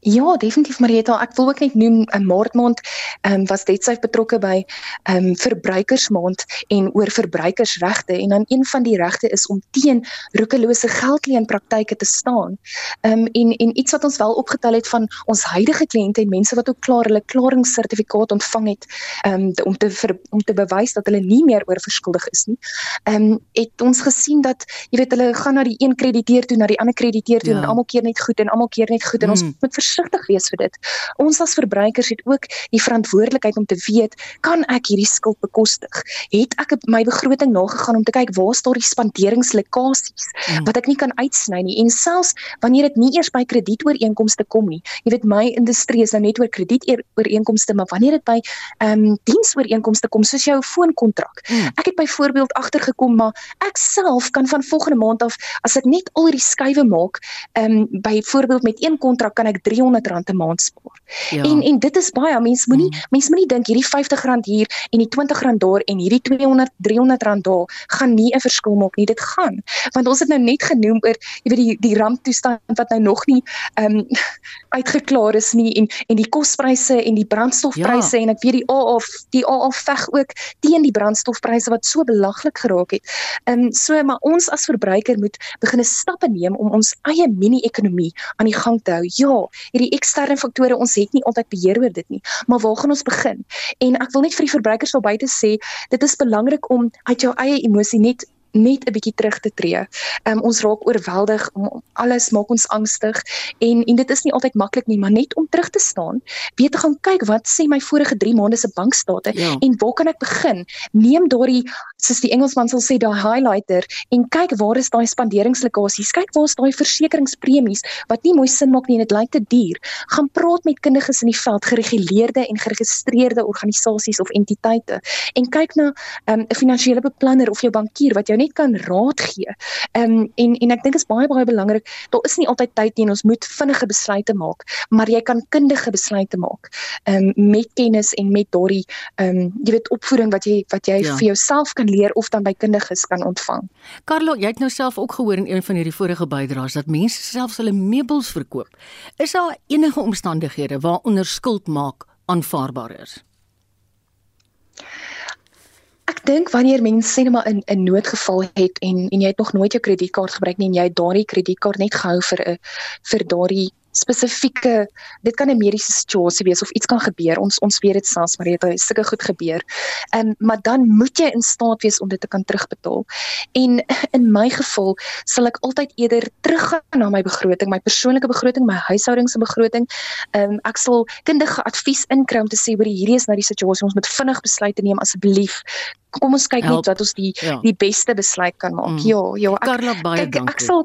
[0.05, 2.81] Ja, definitief Marieta, ek wil ook net noem 'n uh, maandmaand
[3.25, 4.65] ehm um, was dit sy betrokke by
[5.09, 10.05] ehm um, verbruikersmaand en oor verbruikersregte en dan een van die regte is om teen
[10.33, 12.59] roekelose geldleenpraktyke te staan.
[13.01, 16.29] Ehm um, en en iets wat ons wel opgetel het van ons huidige kliënte en
[16.29, 18.85] mense wat ook klaar hulle klaringssertifikaat ontvang het
[19.23, 22.59] ehm um, om te ver, om te bewys dat hulle nie meer oorverskuldig is nie.
[23.03, 26.57] Ehm um, het ons gesien dat jy weet hulle gaan na die een krediteur toe
[26.57, 27.59] na die ander krediteur toe ja.
[27.59, 29.43] en almal keer net goed en almal keer net goed en hmm.
[29.43, 30.79] ons moet versigtig wees vir dit.
[31.23, 36.03] Ons as verbruikers het ook die verantwoordelikheid om te weet, kan ek hierdie skuld bekostig?
[36.33, 40.65] Het ek my begroting nagegaan om te kyk waar staan die spanderingslekasies mm.
[40.67, 44.69] wat ek nie kan uitsny nie en selfs wanneer dit nie eers by kredietooreenkomste kom
[44.71, 44.83] nie.
[45.05, 48.41] Jy weet my industrie is nou net oor kredietooreenkomste, maar wanneer dit by
[48.83, 51.45] ehm um, diensooreenkomste kom soos jou foonkontrak.
[51.49, 51.71] Mm.
[51.81, 56.11] Ek het byvoorbeeld agtergekom maar ek self kan van volgende maand af as ek net
[56.19, 57.21] al hierdie skuwe maak,
[57.59, 61.01] ehm um, byvoorbeeld met een kontrak kan ek 300 'n maand spaar.
[61.31, 61.43] Ja.
[61.43, 63.07] En en dit is baie mense moenie mm.
[63.11, 67.87] mense moenie dink hierdie R50 hier en die R20 daar en hierdie 200 300 daar
[67.87, 69.07] gaan nie 'n verskil maak nie.
[69.07, 69.63] Dit gaan.
[69.93, 73.27] Want ons het nou net genoem oor jy weet die die ramptoestand wat nou nog
[73.27, 73.43] nie
[73.75, 74.07] ehm um,
[74.79, 78.23] uitgeklaar is nie en en die kospryse en die brandstofpryse ja.
[78.23, 78.99] en ek weet die AA
[79.31, 83.05] die AA veg ook teen die brandstofpryse wat so belaglik geraak het.
[83.45, 88.13] Ehm um, so maar ons as verbruiker moet begine stappe neem om ons eie mini-ekonomie
[88.37, 89.05] aan die gang te hou.
[89.17, 89.37] Ja,
[89.75, 93.07] hierdie eksterne faktore ons het nie altyd beheer oor dit nie maar waar gaan ons
[93.07, 93.43] begin
[93.89, 95.57] en ek wil net vir die verbruikers daar buite sê
[95.91, 99.83] dit is belangrik om uit jou eie emosie net net 'n bietjie terug te tree.
[100.23, 103.19] Um, ons raak oorweldig om alles maak ons angstig
[103.59, 106.23] en en dit is nie altyd maklik nie, maar net om terug te staan,
[106.57, 109.57] weet te gaan kyk wat sê my vorige 3 maande se bankstate ja.
[109.59, 110.65] en waar kan ek begin?
[110.93, 111.65] Neem daardie
[112.05, 116.13] soos die Engelsman sal sê daai highlighter en kyk waar is daai spanderingslokasies?
[116.17, 119.41] Kyk waar is daai versekeringspremies wat nie mooi sin maak nie en dit lyk te
[119.41, 119.81] duur.
[120.15, 125.01] Gaan praat met kundiges in die veld gereguleerde en geregistreerde organisasies of entiteite.
[125.35, 125.91] En kyk na
[126.27, 129.51] ehm, 'n um, finansiële beplanner of jou bankier wat jou net kan raad gee.
[129.97, 133.07] Um, en en ek dink is baie baie belangrik daar is nie altyd tyd nie
[133.07, 136.71] en ons moet vinnige besluite maak maar jy kan kundige besluite maak
[137.11, 138.85] um, met kennis en met daardie
[139.23, 141.17] ehm um, jy weet opvoeding wat jy wat jy ja.
[141.19, 143.69] vir jouself kan leer of dan by kundiges kan ontvang.
[144.05, 147.23] Carlo, jy het nou self ook gehoor in een van hierdie vorige bydraes dat mense
[147.23, 148.77] selfs hulle meubels verkoop.
[149.17, 153.23] Is daar enige omstandighede waaronder skuld maak aanvaarbaar is?
[156.05, 159.39] Ek dink wanneer mense sê net maar in 'n noodgeval het en en jy het
[159.39, 162.59] nog nooit jou kredietkaart gebruik nie en jy het daardie kredietkaart net gehou vir 'n
[163.11, 164.87] vir daardie spesifieke
[165.23, 167.39] dit kan 'n mediese situasie wees of iets kan gebeur.
[167.39, 169.63] Ons ons weet dit selfs maar dit het sulke goed gebeur.
[170.11, 173.05] Ehm um, maar dan moet jy in staat wees om dit te kan terugbetaal.
[173.53, 173.85] En
[174.17, 178.79] in my geval sal ek altyd eerder teruggaan na my begroting, my persoonlike begroting, my
[178.91, 179.89] huishouding se begroting.
[180.31, 183.47] Ehm um, ek sal kundige advies inkry om te sê hoor hierdie is nou die
[183.47, 183.87] situasie.
[183.87, 185.63] Ons moet vinnig besluite neem asseblief.
[186.11, 187.59] Kom ons kyk net dat ons die ja.
[187.63, 188.99] die beste besluit kan maak.
[188.99, 189.03] Mm.
[189.07, 189.55] Ja, ja.
[189.59, 190.51] Ek, Carla baie dankie.
[190.51, 190.85] Ek sal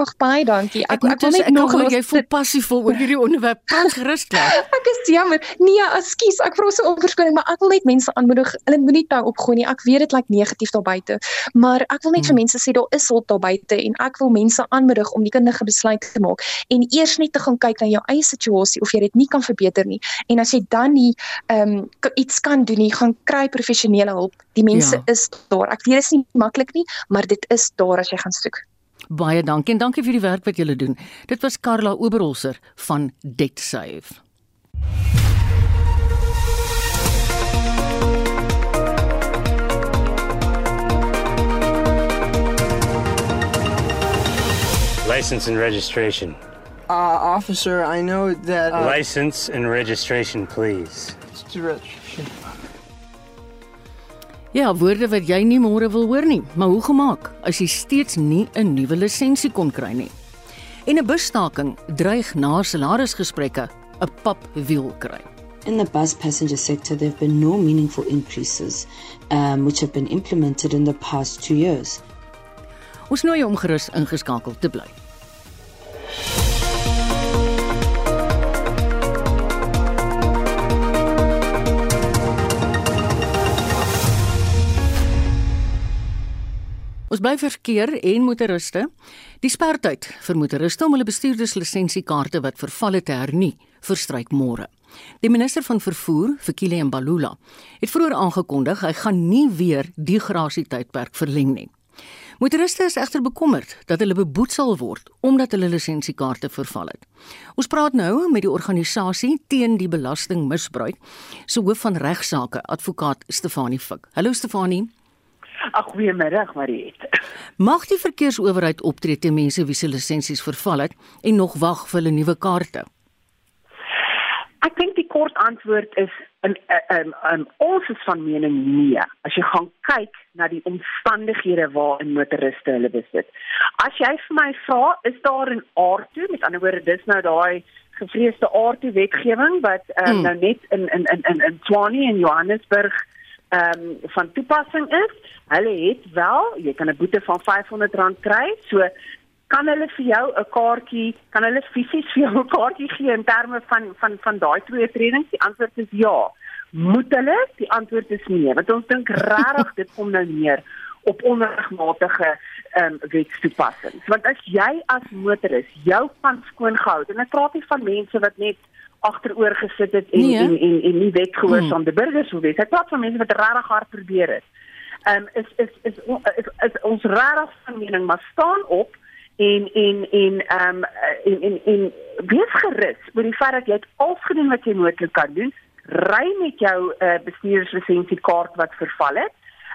[0.00, 0.80] Ag baie dankie.
[0.88, 3.60] Ek ek wil net nog hoor jy voel passievol oor hierdie onderwerp.
[3.68, 4.62] Pas gerus klaar.
[4.78, 5.42] ek is jammer.
[5.60, 6.38] Nee, ekskuus.
[6.46, 8.54] Ek vra so onverskoning, maar ek wil net mense aanmoedig.
[8.64, 9.66] Hulle moenie tou opgooi nie.
[9.68, 11.18] Ek weet dit lyk negatief daar buite,
[11.52, 12.30] maar ek wil net hmm.
[12.32, 15.34] vir mense sê daar is hulp daar buite en ek wil mense aanmoedig om die
[15.34, 18.92] kundige besluit te maak en eers net te gaan kyk na jou eie situasie of
[18.94, 20.00] jy dit nie kan verbeter nie.
[20.32, 21.12] En as jy dan nie
[21.52, 24.34] ehm um, iets kan doen nie, gaan kry professionele hulp.
[24.56, 25.04] Die mense ja.
[25.12, 25.68] is daar.
[25.76, 28.64] Ek weet dit is nie maklik nie, maar dit is daar as jy gaan soek.
[29.08, 30.96] Baie dankie en dankie vir die werk wat julle doen.
[31.26, 34.20] Dit was Karla Oberholzer van DebtSave.
[45.08, 46.36] License and registration.
[46.88, 48.72] Uh, officer, I know that.
[48.72, 51.14] Uh, License and registration, please.
[51.30, 52.26] It's registration.
[54.50, 58.16] Ja, woorde wat jy nie môre wil hoor nie, maar hoe gemaak as jy steeds
[58.18, 60.10] nie 'n nuwe lisensie kon kry nie?
[60.86, 63.68] En 'n busstaking dreig na salarisgesprekke
[64.00, 65.20] 'n papwiel kry.
[65.66, 68.86] In the bus passenger sector, there have been no meaningful increases
[69.30, 72.00] um, which have been implemented in the past two years.
[73.08, 74.88] Ons nooi om gerus ingeskakel te bly.
[87.10, 88.84] Ons bly verkeer en motoriste.
[89.42, 94.68] Die spertyd vir motoriste om hulle bestuurderslisensiekaarte wat verval het te hernie, verstryk môre.
[95.18, 97.32] Die minister van vervoer, Fikile Mbalula,
[97.80, 101.66] het vroeër aangekondig hy gaan nie weer die grasietydperk verleng nie.
[102.38, 107.10] Motoriste is egter bekommerd dat hulle beboet sal word omdat hulle lisensiekaarte verval het.
[107.58, 110.94] Ons praat nou met die organisasie teen die belastingmisbruik
[111.50, 114.06] se hoof van regsaake, advokaat Stefanie Fik.
[114.14, 114.86] Hallo Stefanie.
[115.60, 116.96] Ag goeiemiddag Mariet.
[117.56, 122.00] Mag die verkeersowerheid optree teen mense wie se lisensies verval het en nog wag vir
[122.00, 122.86] hulle nuwe kaarte?
[124.64, 126.12] Ek dink die kort antwoord is
[126.48, 126.56] in
[126.96, 129.04] in in ons is van mening nee.
[129.28, 133.28] As jy gaan kyk na die omstandighede waarin motoriste hulle besit.
[133.84, 137.64] As jy vir my vra, is daar 'n aartoe, met ander woorde, dis nou daai
[138.00, 140.22] gevreesde aartoe wetgewing wat um, hmm.
[140.22, 142.96] nou net in in in in in Tshwane en Johannesburg
[143.50, 145.14] ehm um, van toepassing is.
[145.50, 148.54] Hulle het wel, jy kan 'n boete van R500 kry.
[148.68, 148.88] So
[149.46, 153.24] kan hulle vir jou 'n kaartjie, kan hulle fisies vir jou 'n kaartjie gee in
[153.24, 155.30] terme van van van daai twee tredings?
[155.30, 156.30] Die antwoord is ja.
[156.70, 157.38] Moet hulle?
[157.56, 160.62] Die antwoord is nee, want ons dink regtig dit kom nou neer
[161.02, 162.38] op onregmatige
[162.70, 164.06] ehm um, wetstoepassings.
[164.06, 168.18] Want as jy as motoris jou van skoon gehou en ek praat nie van mense
[168.18, 168.56] wat net
[169.00, 170.38] agteroor gesit het en, nee.
[170.38, 172.04] en en en nie wetgehoorsaam die hmm.
[172.04, 172.56] burgers hoe wees.
[172.56, 174.48] Ek praat van mense wat regtig hard probeer het.
[175.02, 178.96] Ehm um, is, is is is is is ons regtig van mening maar staan op
[179.36, 180.84] en en en ehm um,
[181.24, 181.92] en en en
[182.26, 185.52] wees gerus oor die feit dat jy alles gedoen wat jy moontlik kan doen.
[185.84, 189.32] Ry met jou uh, bestuurslisensiekaart wat verval het.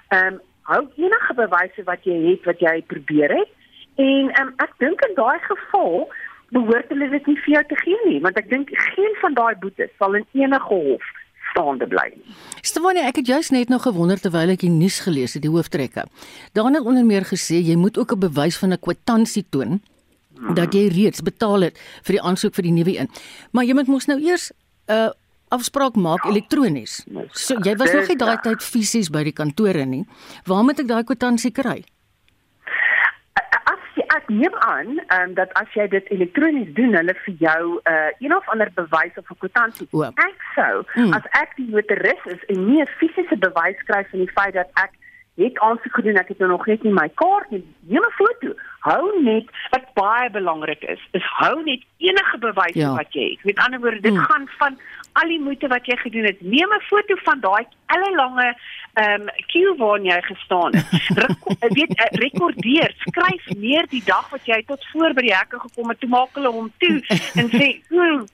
[0.08, 3.50] Ehm um, hou enige bewyse wat jy het wat jy probeer het.
[3.96, 6.06] En ehm um, ek dink in daai geval
[6.54, 9.54] behoort hulle dit nie vir jou te gee nie, want ek dink geen van daai
[9.62, 11.02] boetes sal in enige hof
[11.50, 12.36] staande bly nie.
[12.62, 16.06] Stefanie, ek het juist net nog gewonder terwyl ek die nuus gelees het, die hooftrekke.
[16.52, 19.80] Daarin het onder meer gesê jy moet ook 'n bewys van 'n kwitansie toon
[20.54, 23.08] dat jy reeds betaal het vir die aansoek vir die nuwe een.
[23.52, 24.52] Maar jy moet mos nou eers
[24.88, 25.10] 'n uh,
[25.48, 27.04] afspraak maak elektronies.
[27.32, 30.04] So jy was nog nie daai tyd fisies by die kantore nie.
[30.44, 31.84] Waar moet ek daai kwitansie kry?
[34.26, 38.10] Ek neem aan um, dat as jy dit elektronies doen, hulle vir jou 'n uh,
[38.18, 39.86] een of ander bewys of 'n kwitansie.
[40.18, 41.12] Ek sou mm.
[41.14, 44.70] as ek die notaris is en nie 'n fisiese bewys kry van die feit dat
[44.74, 44.90] ek
[45.36, 47.62] het aansoek gedoen, ek het nou nog net nie my kaart nie.
[47.86, 48.54] Neem 'n foto.
[48.86, 52.94] Hou net wat baie belangrik is, is hou net enige bewys Ja.
[52.94, 53.44] wat jy het.
[53.44, 54.24] Met ander woorde, dit Mm.
[54.28, 54.78] gaan van
[55.12, 56.40] al die moeite wat jy gedoen het.
[56.40, 58.54] Neem 'n foto van daai ellelange
[58.94, 60.86] ehm um, queue waarin jy gestaan het.
[61.20, 65.58] Reko weet eh, rekordeer, skryf neer die dag wat jy tot voor by die hekke
[65.60, 66.00] gekom het.
[66.00, 67.02] Toe maak hulle hom toe
[67.40, 68.24] en sê, "Hm,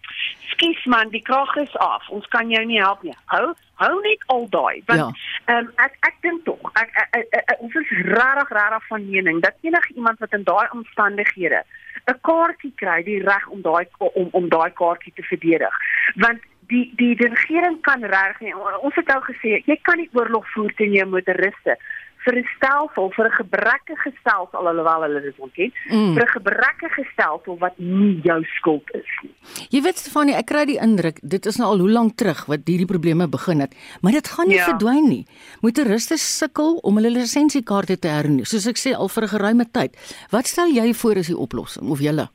[0.53, 2.09] skus man, die krag is af.
[2.09, 5.01] Ons kan jou nie help nie." Hou hou net al daai want
[5.47, 5.59] Ja.
[5.59, 9.41] um, ek ek dink tog ek, ek, ek, ek ons is regtig regtig van mening
[9.43, 11.63] dat enige iemand wat in daai omstandighede
[12.11, 15.75] 'n kaartjie kry, die reg om daai om om daai kaartjie te verdedig.
[16.17, 16.41] Want
[16.73, 18.55] die die die regering kan reg nie.
[18.57, 21.77] Ons het nou gesê jy kan nie oorlog voer teen jou motoriste
[22.25, 26.15] vir 'n stelsel vir 'n gebrekkige stelsel alhoewel hulle dit ontken Mm.
[26.15, 29.35] vir 'n gebrekkige stelsel wat nie jou skuld is nie.
[29.71, 32.61] Jy weet Stefanie, ek kry die indruk dit is nou al hoe lank terug wat
[32.67, 34.65] hierdie probleme begin het, maar dit gaan nie Ja.
[34.65, 35.27] verdwyn nie.
[35.63, 39.97] Motoriste sukkel om hulle lisensiekaarte te hernu, soos ek sê al vir 'n geruime tyd.
[40.31, 42.29] Wat stel jy voor as die oplossing of julle?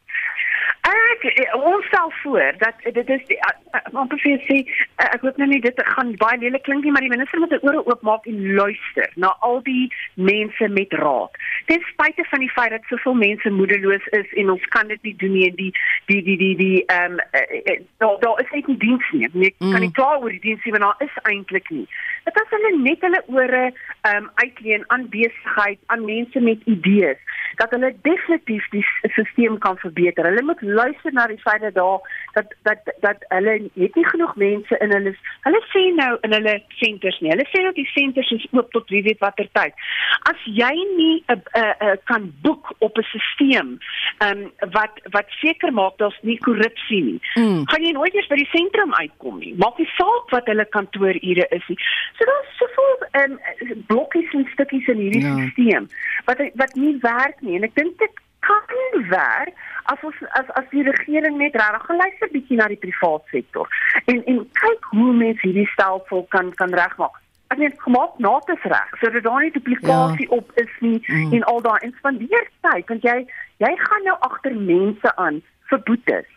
[1.08, 4.58] Ek eh, ons stel voor dat eh, dit is eh, amper vir sê
[5.06, 7.60] ek hoop nou nie dit gaan baie lelik klink nie maar die minister moet sy
[7.68, 11.38] ore oopmaak en luister na al die mense met raad.
[11.72, 15.16] Ten spyte van die feit dat soveel mense moedeloos is en ons kan dit nie
[15.24, 15.72] doen nie en die
[16.12, 19.26] die die die die ehm um, daar daar is net nie diens nie.
[19.48, 19.72] Ek Mm.
[19.72, 21.88] kan nie kla oor die diens nie want daar is eintlik nie.
[22.26, 27.18] Dit as hulle net hulle ore ehm um, uitleen aan besigheid, aan mense met idees
[27.56, 30.26] dat hulle definitief die stelsel kan verbeter.
[30.26, 32.00] Hulle moet luister na die feit dat daar
[32.34, 36.62] dat dat dat hulle het nie genoeg mense in hulle hulle sê nou in hulle
[36.82, 37.32] senters nie.
[37.32, 39.74] Hulle sê dat die senters is oop tot wie weet watter tyd.
[40.30, 43.78] As jy nie 'n uh, uh, kan boek op 'n stelsel
[44.26, 47.64] um, wat wat seker maak daar's nie korrupsie nie, Mm.
[47.70, 49.54] gaan jy nooit eens by die sentrum uitkom nie.
[49.58, 51.78] Maak nie saak wat hulle kantoorure is nie.
[52.18, 53.40] So daar's soveel um,
[53.88, 55.36] blokkies en stukkies in hierdie Ja.
[55.52, 55.88] stelsel
[56.26, 58.12] wat wat nie werk nie en ek dink dit
[58.48, 59.54] kan werk
[59.94, 63.68] as ons as as die regering net regtig gaan luister bietjie na die privaat sektor
[64.06, 67.16] en en kyk hoe mense hierdie stelsel kan kan regmaak.
[67.54, 70.40] Ek meen gemaak nates reg sodat daar nie duplikasie ja.
[70.40, 71.34] op is nie Mm.
[71.34, 73.18] en al daai en spandeer tyd want jy
[73.64, 76.28] jy gaan nou agter mense aan vir boetes.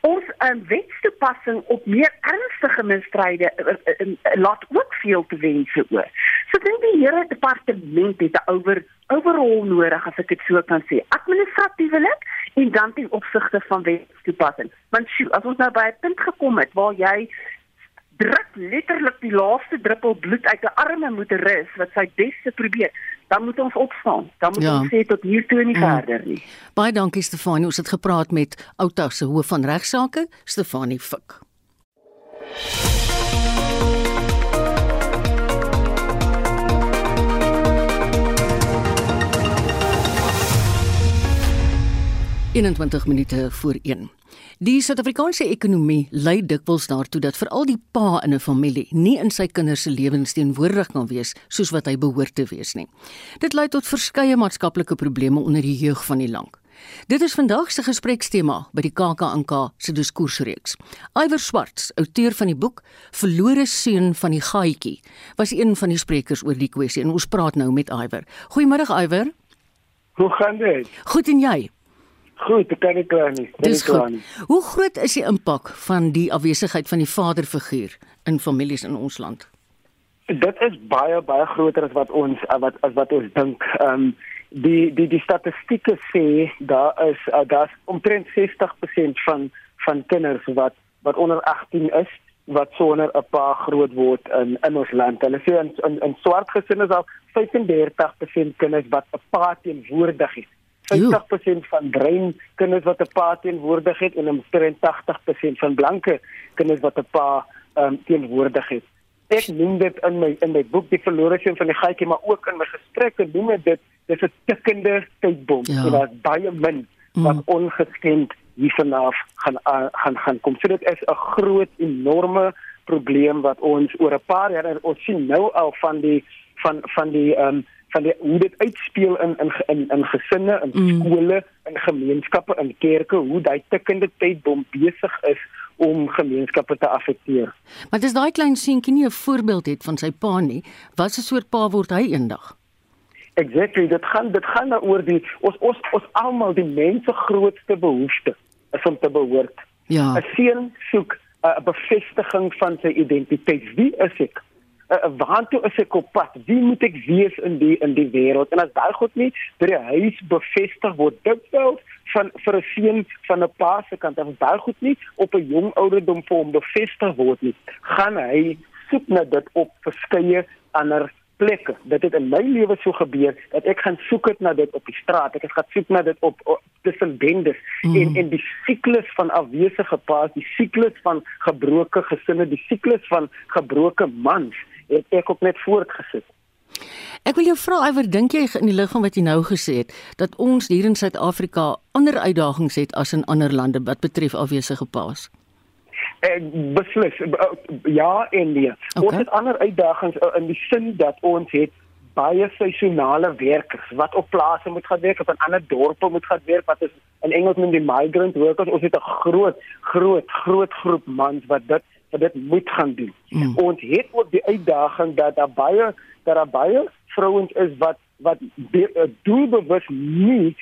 [0.00, 5.84] Ons um, wetstoepassing op meer ernstige misdrywe uh, uh, uh, laat ook veel te wense
[5.90, 6.08] oor.
[6.50, 10.82] So dink die hele departement het 'n oor overall nodig as ek dit so kan
[10.90, 11.00] sê.
[11.08, 14.70] Administratiewelik en dan ten opsigte van wetstoepassing.
[14.90, 17.28] Want sjoe, as ons nou by 'n punt gekom het waar jy
[18.16, 22.90] druk letterlik die laaste druppel bloed uit 'n arme motoris wat sy bes te probeer,
[23.28, 24.30] dan moet ons opstaan.
[24.38, 24.78] Dan moet Ja.
[24.80, 25.82] ons sê tot hier toe en nie Mm.
[25.82, 26.42] verder nie.
[26.74, 27.64] Baie dankie Stefanie.
[27.66, 31.40] Ons het gepraat met Outa se hoof van regsaake, Stefanie Fik.
[42.54, 44.10] ...21 minute voor 1.
[44.58, 49.30] Die Suid-Afrikaanse ekonomie lei dikwels daartoe dat veral die pa in 'n familie nie in
[49.30, 52.86] sy kinders se lewens teenwoordig kan wees soos wat hy behoort te wees nie.
[53.38, 56.56] Dit lei tot verskeie maatskaplike probleme onder die jeug van die land.
[57.06, 60.76] Dit is vandag se gesprekstema by die KAKNK se diskoersreeks.
[61.24, 65.00] Iwer Swarts, outeur van die boek Verlore seun van die gaaitjie,
[65.36, 68.24] was een van die sprekers oor die kwessie en ons praat nou met Iwer.
[68.48, 69.32] Goeiemôre Iwer.
[70.12, 70.88] Hoe gaan dit?
[71.04, 71.70] Goed en jy?
[72.42, 73.46] Goed, ek kan nie kla nie.
[73.62, 74.08] Dis goed.
[74.10, 74.22] nie.
[74.50, 79.18] Hoe groot is die impak van die afwesigheid van die vaderfiguur in families in ons
[79.22, 79.46] land?
[80.26, 83.66] Dit is baie baie groter as wat ons as wat as wat ons dink.
[83.78, 84.14] Ehm um,
[84.52, 89.50] die die die statistieke sê daar is uh, daar's omtrent 60% van
[89.86, 92.10] van kinders wat wat onder 18 is
[92.44, 95.22] wat sonder 'n pa groot word in in ons land.
[95.22, 97.06] Hulle sê in in, in swart gesinne is daar
[97.38, 100.50] 35% kinders wat 'n pa teenwoordig het.
[100.90, 106.20] 50% van bruin kinders wat 'n pa teenwoordig het en omtrent 80% van blanke
[106.54, 108.84] kinders wat 'n pa um, teenwoordig het.
[109.28, 112.22] Ek noem dit in my in my boek die verlore seun van die gaatjie, maar
[112.22, 115.62] ook in my gesprekke noem ek dit dis 'n tikkende tydbom.
[115.64, 115.84] Ja.
[115.84, 117.42] En daar's baie min wat mm.
[117.44, 120.56] ongeskend hiervanaf gaan uh, gaan gaan kom.
[120.60, 125.26] So dit is 'n groot enorme probleem wat ons oor 'n paar jaar ons sien
[125.26, 129.36] nou al van die van van die ehm um, van die hoe dit uitspeel in
[129.38, 131.00] in in, in gesinne, in Mm.
[131.00, 135.38] skole, in gemeenskappe, in kerke, hoe daai tikkende tydbom besig is
[135.76, 137.52] om gemeenskappe te affekteer.
[137.90, 140.62] Maar dis daai klein seentjie nie 'n voorbeeld het van sy pa nie.
[140.94, 142.56] Wat 'n soort pa word hy eendag?
[143.34, 147.76] Exactly, dit gaan dit gaan daaroor die ons ons ons almal die mens se grootste
[147.76, 148.36] behoefte
[148.72, 149.58] is om te behoort.
[149.86, 150.14] Ja.
[150.18, 153.62] 'n Seun soek 'n bevestiging van sy identiteit.
[153.74, 154.42] Wie is ek?
[154.92, 156.36] Uh, waartoe is ek op pad?
[156.46, 158.52] Wie moet ek wees in die in die wêreld?
[158.52, 159.30] En as daai God nie
[159.62, 161.78] by die huis bevestig word, dit wel
[162.12, 165.48] van vir 'n seun van 'n pa se kant af, daai goed nie op 'n
[165.54, 168.58] jong ouderdom vir hom bevestig word nie, gaan hy
[168.90, 171.10] soek na dit op verskeie ander
[171.42, 171.74] plekke.
[171.92, 174.86] Dit het in my lewe so gebeur dat ek gaan soek dit na dit op
[174.88, 175.34] die straat.
[175.38, 177.96] Ek het gaan soek na dit op, op tussen bendes mm.
[178.00, 183.30] en en die siklus van afwesige paas, die siklus van gebroke gesinne, die siklus van
[183.56, 184.56] gebroke mans
[184.92, 186.26] het ek ook net voortgesit.
[187.28, 189.82] Ek wil jou vra iwer dink jy in die lig van wat jy nou gesê
[189.82, 194.34] het dat ons hier in Suid-Afrika ander uitdagings het as in ander lande wat betref
[194.34, 195.28] afwesige paas?
[196.22, 196.42] Ek
[196.76, 197.16] beslis
[197.90, 198.70] ja en nee.
[198.70, 199.02] Okay.
[199.02, 201.72] Ons het ander uitdagings in die sin dat ons het
[202.14, 206.44] baie seisonale werkers wat op plase moet gaan werk of in ander dorpe moet gaan
[206.44, 206.92] werk wat is
[207.22, 208.68] in Engels noem die migrant workers.
[208.68, 213.14] Ons het 'n groot groot groot groep mans wat dit wat dit moet gaan doen.
[213.28, 213.58] Mm.
[213.58, 218.38] Ons het ook die uitdaging dat daar baie dat daar baie vrouens is wat wat
[218.72, 220.56] eh, doelbewus nie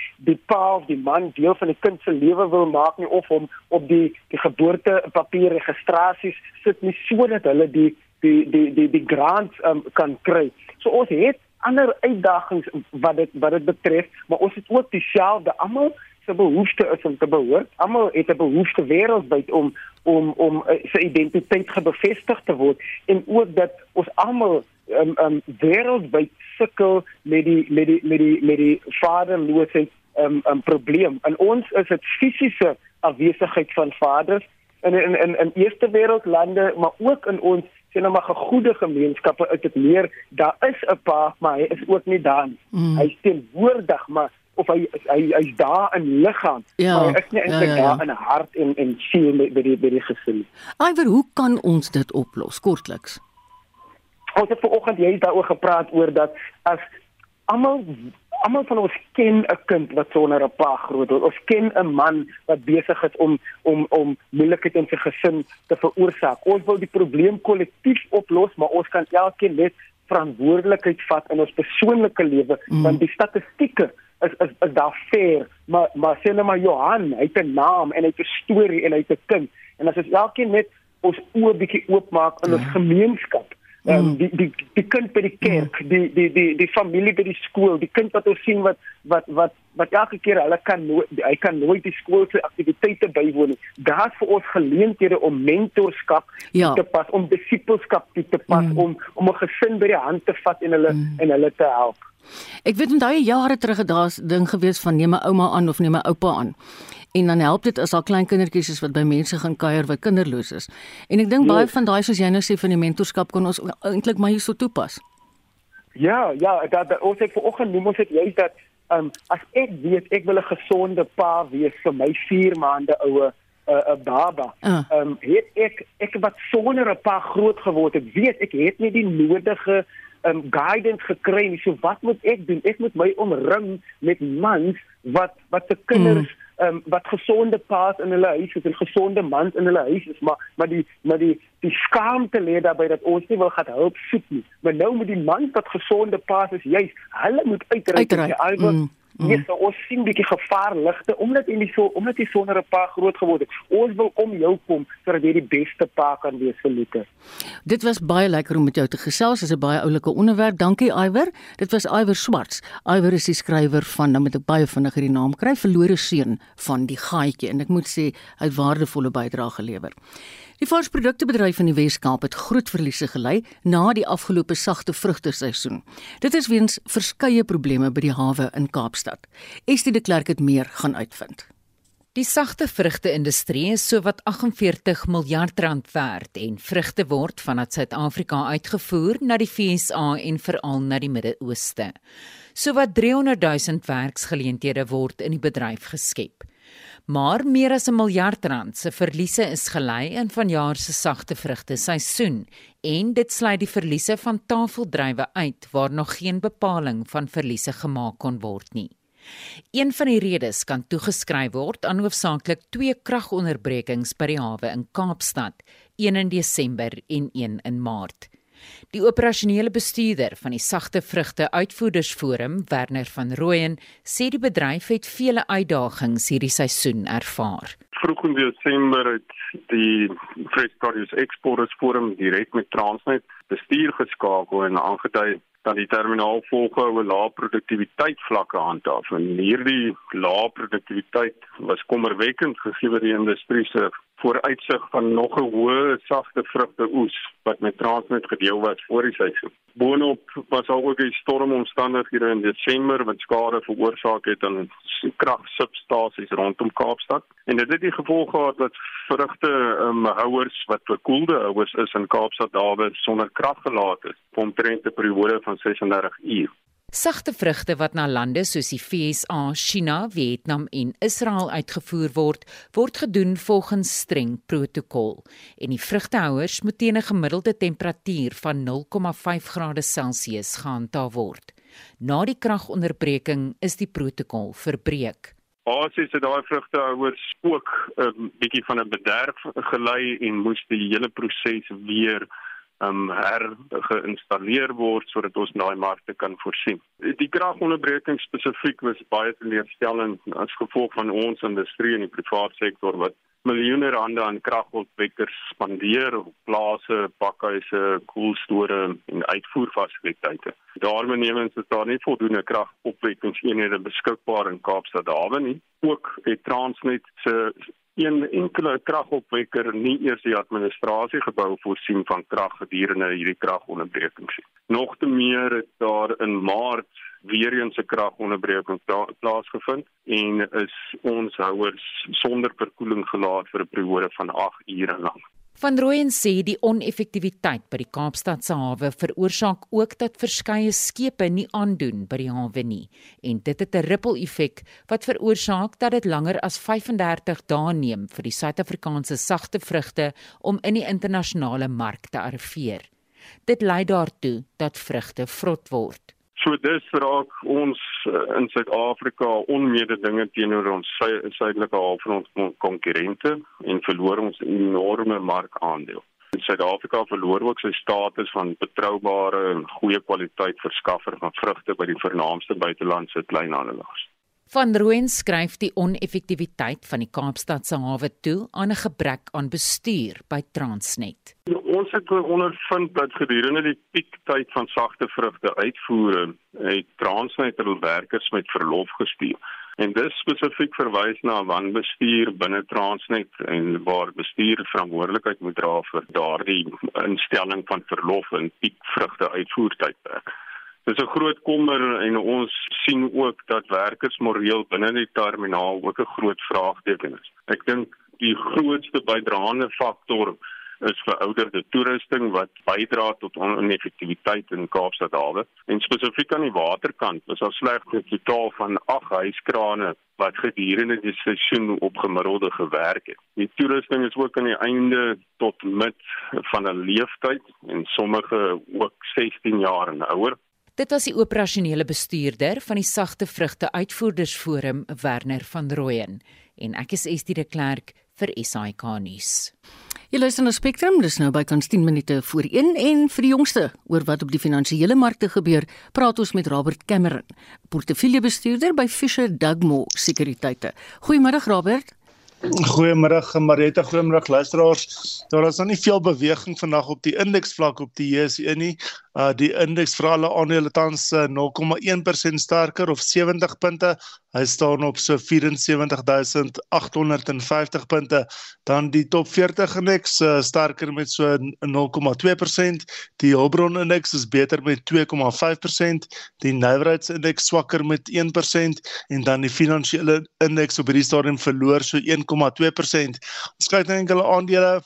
[0.47, 3.49] pa of die man deel van die kind se lewe wil maak nie of hom
[3.69, 9.57] op die die geboortepapier registrasies sit nie sodat hulle die die die die die grants
[9.65, 10.51] um, kan kry.
[10.79, 11.39] So ons het
[11.69, 15.93] ander uitdagings wat dit wat dit betref, maar ons het ook dieselfde almal
[16.25, 17.69] se behoefte is om te behoort.
[17.77, 23.23] Almal het 'n behoefte wêreldwyd om om om uh, sy identiteit gebevestig te word en
[23.27, 24.65] ook dat ons almal
[25.01, 30.63] um, um, wêreldwyd sukkel met die met die met die met die vaderloosheid um, um,
[30.63, 31.19] probleem.
[31.23, 34.47] En ons is dit fisiese afwesigheid van vaders
[34.83, 39.49] in in in in eerste wêreldlande, maar ook in ons sien nou maar gegoede gemeenskappe
[39.49, 42.59] uit dit meer daar is 'n pa, maar hy is ook nie daar nie.
[42.71, 42.97] Mm.
[42.97, 47.31] Hy steun woordig, maar of hy hy hy's daar in liggaam ja, maar hy is
[47.31, 47.97] nie eintlik ja, ja, ja.
[47.97, 50.45] daar in hart en en siel by die by die gesin.
[50.91, 53.21] Iwer, hoe kan ons dit oplos kortliks?
[54.41, 56.81] Ons het vanoggend jy het daaroor gepraat oor dat as
[57.53, 57.85] almal
[58.41, 61.23] almal van ons ken 'n kind wat sonder 'n pa groot word.
[61.23, 65.77] Ons ken 'n man wat besig is om om om moeilikheid in sy gesin te
[65.77, 66.39] veroorsaak.
[66.47, 69.75] Ons wil die probleem kollektief oplos, maar ons kan elkeen net
[70.11, 72.83] verantwoordelikheid vat in ons persoonlike lewe mm.
[72.83, 73.91] want die statistieke
[74.27, 77.93] is is is daar fair maar maar sê net maar Johan hy het 'n naam
[77.93, 80.69] en hy het 'n storie en hy het 'n kind en as ons elkeen net
[81.01, 83.47] ons oë bietjie oopmaak in ons ja.
[83.85, 85.89] Gemeenskap um, die die die kind by die kerk mm.
[85.89, 88.79] die die die die familie by die skool die kind wat ons sien wat
[89.09, 93.09] wat wat wat elke keer hulle kan nooit hy kan nooit die skool se aktiwiteite
[93.17, 93.57] bywoon
[93.89, 96.75] daar's vir ons geleenthede om mentorskap ja.
[96.75, 98.79] te pas om disipelskap te pas mm.
[98.79, 101.19] om om 'n gesin by die hand te vat en hulle mm.
[101.19, 102.09] en hulle te help
[102.63, 105.69] Ek weet onthou jare terug het daar 'n ding gewees van neem 'n ouma aan
[105.69, 106.55] of neem 'n oupa aan.
[107.13, 109.99] En dan help dit as al klein kindertjies is wat by mense gaan kuier wat
[109.99, 110.69] kinderloos is.
[111.09, 113.61] En ek dink baie van daai soos jy nou sê van die mentorskap kan ons
[113.83, 115.01] eintlik maar hierso toepas.
[115.93, 118.55] Ja, ja, dat, dat ons het vanoggend noem ons dit juist dat
[118.95, 123.33] um, as ek weet ek wil 'n gesonde pa wees vir my 4 maande oue
[123.33, 124.55] 'n uh, 'n baba.
[124.63, 124.83] Uh.
[124.91, 128.79] Ehm um, het ek ek wat sonder 'n pa groot geword het, weet ek het
[128.79, 129.85] nie die nodige
[130.23, 131.59] um, guidance gekry nie.
[131.59, 132.61] So wat moet ek doen?
[132.63, 136.39] Ek moet my omring met mans wat wat se kinders mm.
[136.61, 140.19] Um, wat gesonde paas in hulle huis het en gesonde mans in hulle huis is,
[140.21, 143.97] maar maar die maar die die skaamte lê daarbey dat ons nie wil gaan hulp
[143.97, 144.45] soek nie.
[144.61, 147.99] Maar nou met die mans wat gesonde paas is, juis hulle moet uitreik.
[147.99, 148.37] uitreik.
[148.37, 148.89] Ja, mm.
[149.47, 152.87] So ons sien bietjie gevaar ligte omdat jy nie so omdat jy sonder 'n pa
[152.95, 153.51] groot geword het.
[153.69, 157.05] Ons wil om jou kom sodat jy die beste pa kan wees vir Luke.
[157.65, 159.41] Dit was baie lekker om met jou te gesels.
[159.41, 160.57] Dit is 'n baie oulike onderwerp.
[160.59, 161.29] Dankie Iwer.
[161.57, 162.63] Dit was Iwer Swarts.
[162.85, 166.41] Iwer is die skrywer van nou met ek baie vinnig hierdie naam kry, Verlore seun
[166.57, 169.93] van die gaatjie en ek moet sê hy het waardevolle bydrae gelewer.
[170.61, 175.79] Die varsproduktebedryf in die Wes-Kaap het groot verliese gely na die afgelope sagte vrugteseisoen.
[176.21, 179.25] Dit is weens verskeie probleme by die hawe in Kaapstad.
[179.65, 181.47] Estie de Klerk het meer gaan uitvind.
[182.13, 189.23] Die sagte vrugte-industrie is sowat 48 miljard rand werd en vrugte word vanuit Suid-Afrika uitgevoer
[189.25, 191.95] na die VSA en veral na die Midde-Ooste.
[192.53, 196.50] Sowat 300 000 werksgeleenthede word in die bedryf geskep
[197.11, 201.77] maar meer as 'n miljard rand se verliese is gelei in vanjaar se sagte vrugte
[201.77, 202.47] seisoen
[202.81, 208.19] en dit sluit die verliese van tafeldrywe uit waar nog geen bepaling van verliese gemaak
[208.19, 208.91] kon word nie.
[209.71, 214.87] Een van die redes kan toegeskryf word aan hoofsaaklik twee kragonderbrekings by die hawe in
[214.93, 215.55] Kaapstad,
[215.97, 218.29] een in Desember en een in Maart.
[218.91, 225.07] Die operasionele bestuurder van die sagte vrugte uitvoerdersforum, Werner van Rooyen, sê die bedryf het
[225.07, 227.77] vele uitdagings hierdie seisoen ervaar.
[228.01, 229.37] Vroeg in Desember het
[229.73, 230.09] die
[230.55, 237.05] Fresh Produce Exporters Forum direk met Transnet bestuur geskakel en aangedui dat die terminaal volgehoue
[237.05, 239.11] lae produktiwiteit vlakke handhaaf.
[239.17, 241.37] En hierdie lae produktiwiteit
[241.71, 243.91] was kommerwekkend gegee die industrie se
[244.21, 249.15] vooruitsig van nog 'n hoë sagte vrugte oes wat met Transnet gedeel was voor die
[249.15, 249.53] seisoen.
[249.73, 254.71] Boonop was daar ook die stormomstandighede in Desember wat skade veroorsaak het aan
[255.17, 257.25] kragsubstasies rondom Kaapstad.
[257.45, 259.51] En dit het die gevolg gehad dat vrugte
[259.81, 264.85] um, houers wat verkoelde houers is in Kaapstad daar sonder krag gelaat is vir omtrent
[264.85, 266.51] 'n periode van 36 uur.
[266.91, 272.43] Sagte vrugte wat na lande soos die VSA, China, Vietnam en Israel uitgevoer word,
[272.75, 275.21] word gedoen volgens streng protokol
[275.63, 281.55] en die vrugtehouers moet teen 'n gemiddelde temperatuur van 0,5 grade Celsius gehandhaaf word.
[282.01, 285.35] Na die kragonderbreking is die protokol verbreek.
[285.63, 290.89] Basies het daai vrugtehouers ook 'n um, bietjie van 'n bederf gelei en moes die
[290.91, 292.27] hele proses weer
[292.81, 293.43] um her
[293.89, 296.81] geïnstalleer word sodat ons daai markte kan voorsien.
[297.23, 302.97] Die kragonderbreking spesifiek was baie teleurstellend as gevolg van ons industrie en die private sektor
[303.05, 303.17] wat
[303.49, 308.81] miljoene rande aan kragopwekkers spandeer op plase, pakhuise, koelstore
[309.13, 310.53] en uitvoerfasiliteite.
[310.85, 315.61] Daarmee nemens is daar nie voldoende kragopwekkingseenhede beskikbaar in Kaapstad hawe nie.
[315.81, 317.53] Ook het Transnet se
[318.07, 324.47] een enkele kragopwekker nie eers die administrasiegebou voorsien van krag gedurende hierdie kragonderbrekings nie.
[324.77, 328.81] Nog te meer het daar in Maart weer eens 'n kragonderbreking
[329.19, 335.25] plaasgevind en is ons houers sonder verkoeling gelaat vir 'n periode van 8 ure lank.
[335.61, 341.27] Van Rooyen sê die oneffektiwiteit by die Kaapstad se hawe veroorsaak ook dat verskeie skepe
[341.29, 342.87] nie aandoen by die hawe nie
[343.21, 348.23] en dit het 'n rippel-effek wat veroorsaak dat dit langer as 35 dae neem vir
[348.23, 352.89] die Suid-Afrikaanse sagte vrugte om in die internasionale mark te arriveer.
[353.45, 356.15] Dit lei daartoe dat vrugte vrot word.
[356.41, 360.93] So dis raak ons uh, in Suid-Afrika onmede dinge teenoor ons
[361.37, 362.31] suidelike halfrond
[362.65, 363.35] konkurrente
[363.65, 366.01] en verloor ons enorme markandeel.
[366.47, 371.99] Suid-Afrika verloor ook sy status van betroubare en goeie kwaliteit verskaffer van vrugte by die
[372.01, 374.10] vernaamste buitelandse kleinhandelaars.
[374.51, 379.49] Van Rooyen skryf die oneffektiwiteit van die Kaapstad se hawe toe aan 'n gebrek aan
[379.49, 381.37] bestuur by Transnet.
[381.79, 388.31] Ons het ondervind dat gedurende die piektyd van sagte vrugte uitvoere het Transnet hulle werkers
[388.31, 389.39] met verlof gestuur.
[389.77, 396.05] En dis spesifiek verwys na wanbestuur binne Transnet en waar bestuur verantwoordelikheid moet dra vir
[396.07, 396.67] daardie
[397.07, 400.50] instelling van verlof in piekvrugte uitvoertydperk.
[400.85, 402.53] Dis 'n groot kommer en ons
[402.85, 407.33] sien ook dat werkers moreel binne die terminaal ook 'n groot vraagteken is.
[407.47, 410.37] Ek dink die grootste bydraende faktor
[410.81, 415.47] is verouderde toerusting wat bydra tot oneffektiwiteit in Kaapstad hawe.
[415.67, 421.01] En spesifiek aan die waterkant, is daar slegs 'n totaal van 8 huiskrane wat gedurende
[421.01, 423.21] die seisoen op gemiddelde gewerk het.
[423.35, 425.97] Die toerusting is ook aan die einde tot mid
[426.31, 430.37] van 'n leeftyd en sommige ook 16 jaar en ouer.
[430.81, 436.23] Dit was die operasionele bestuurder van die sagte vrugte uitvoerdersforum Werner van Rooyen
[436.57, 439.51] en ek is Estie de Klerk vir SAK nuus.
[440.09, 443.35] Jy luister na Spectrum, dis nou by kans 10 minute voor 1 en vir die
[443.35, 447.29] jongste oor wat op die finansiële markte gebeur, praat ons met Robert Cameron,
[447.69, 450.73] portefeuljebestuurder by Fisher Dugmore Sekuriteite.
[451.05, 451.93] Goeiemôre Robert.
[452.41, 455.25] Goeiemôre Marieta, goeiemôre luisteraars.
[455.29, 458.79] Daar is nog nie veel beweging vandag op die indeksvlak op die JSE nie.
[459.19, 463.97] Uh die indeks vir alle aandele tans 0,1% uh, sterker of 70 punte.
[464.37, 468.23] Hy staan op so 74850 punte.
[468.71, 471.27] Dan die top 40 indeks uh, sterker met so
[471.67, 472.87] 0,2%.
[473.19, 476.07] Die Hulbron indeks is beter met 2,5%.
[476.47, 478.31] Die nywerheidsindeks swakker met 1%
[479.11, 483.19] en dan die finansiële indeks op hierdie stadium verloor so 1,2%.
[483.59, 484.79] Ons kyk na enkele aandele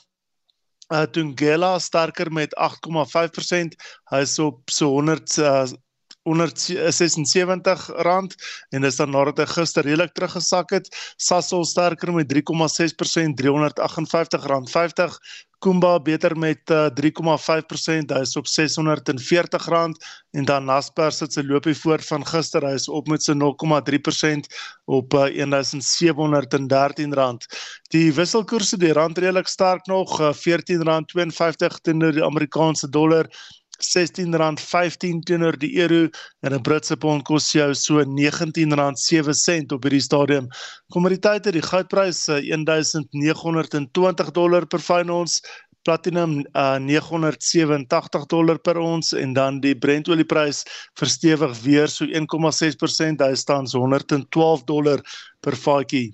[0.93, 3.75] uh Tungela sterker met 8,5%.
[4.11, 5.65] Hy is op so 100 uh,
[6.25, 8.35] 176 rand
[8.73, 10.89] en dis dan nadat hy gister redelik teruggesak het.
[11.21, 15.19] Sasol sterker met 3,6% R358.50.
[15.65, 19.63] Kumba beter met uh, 3,5%, hy is op R640
[20.37, 24.45] en dan Naspers sit sy loopie voort van gister, hy is op met sy 0,3%
[24.85, 27.49] op uh, R1713.
[27.95, 33.25] Die wisselkoerse die rand redelik sterk nog, uh, R14.52 teenoor die Amerikaanse dollar.
[33.81, 36.09] R16.15 teenoor die euro
[36.41, 40.47] en 'n Britse pond kos jou so R19.07 op hierdie stadium.
[40.91, 45.41] Kommoditeite, die goudprys $1920 dollar per fyn ons,
[45.85, 50.63] platinum uh, 987 dollar per ons en dan die Brent olieprys
[50.99, 55.01] verstewig weer so 1,6%, hy staan so 112 dollar
[55.41, 56.11] per vatjie.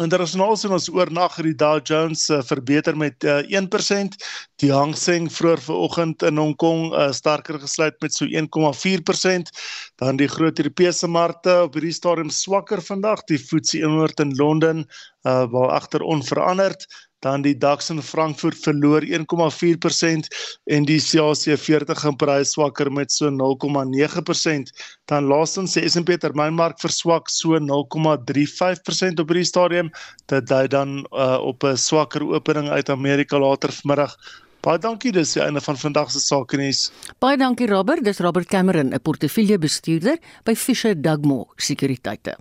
[0.00, 4.14] Internasionaal sien ons oornag het die Dow Jones uh, verbeter met uh, 1%.
[4.62, 9.52] Die Hang Seng vroeër vanoggend in Hong Kong uh, sterker gesluit met so 1,4%.
[10.00, 13.26] Dan die groot Europese markte op hierdie stadium swakker vandag.
[13.28, 14.86] Die FTSE 100 in Londen
[15.28, 16.88] uh, waar agter onveranderd
[17.24, 20.28] dan die DAX in Frankfurt verloor 1,4%
[20.72, 24.72] en die CAC 40 in Parys swakker met so 0,9%.
[25.10, 29.90] Dan laastens die S&P termynmark verswak so 0,35% op hierdie stadium.
[30.32, 34.16] Dit dui dan uh, op 'n swakker opening uit Amerika later vanmiddag.
[34.60, 36.90] Baie dankie, dis die einde van vandag se sake nuus.
[37.18, 42.36] Baie dankie Robert, dis Robert Cameron, 'n portefeuljebestuurder by Fisher Dugmore Sekuriteite.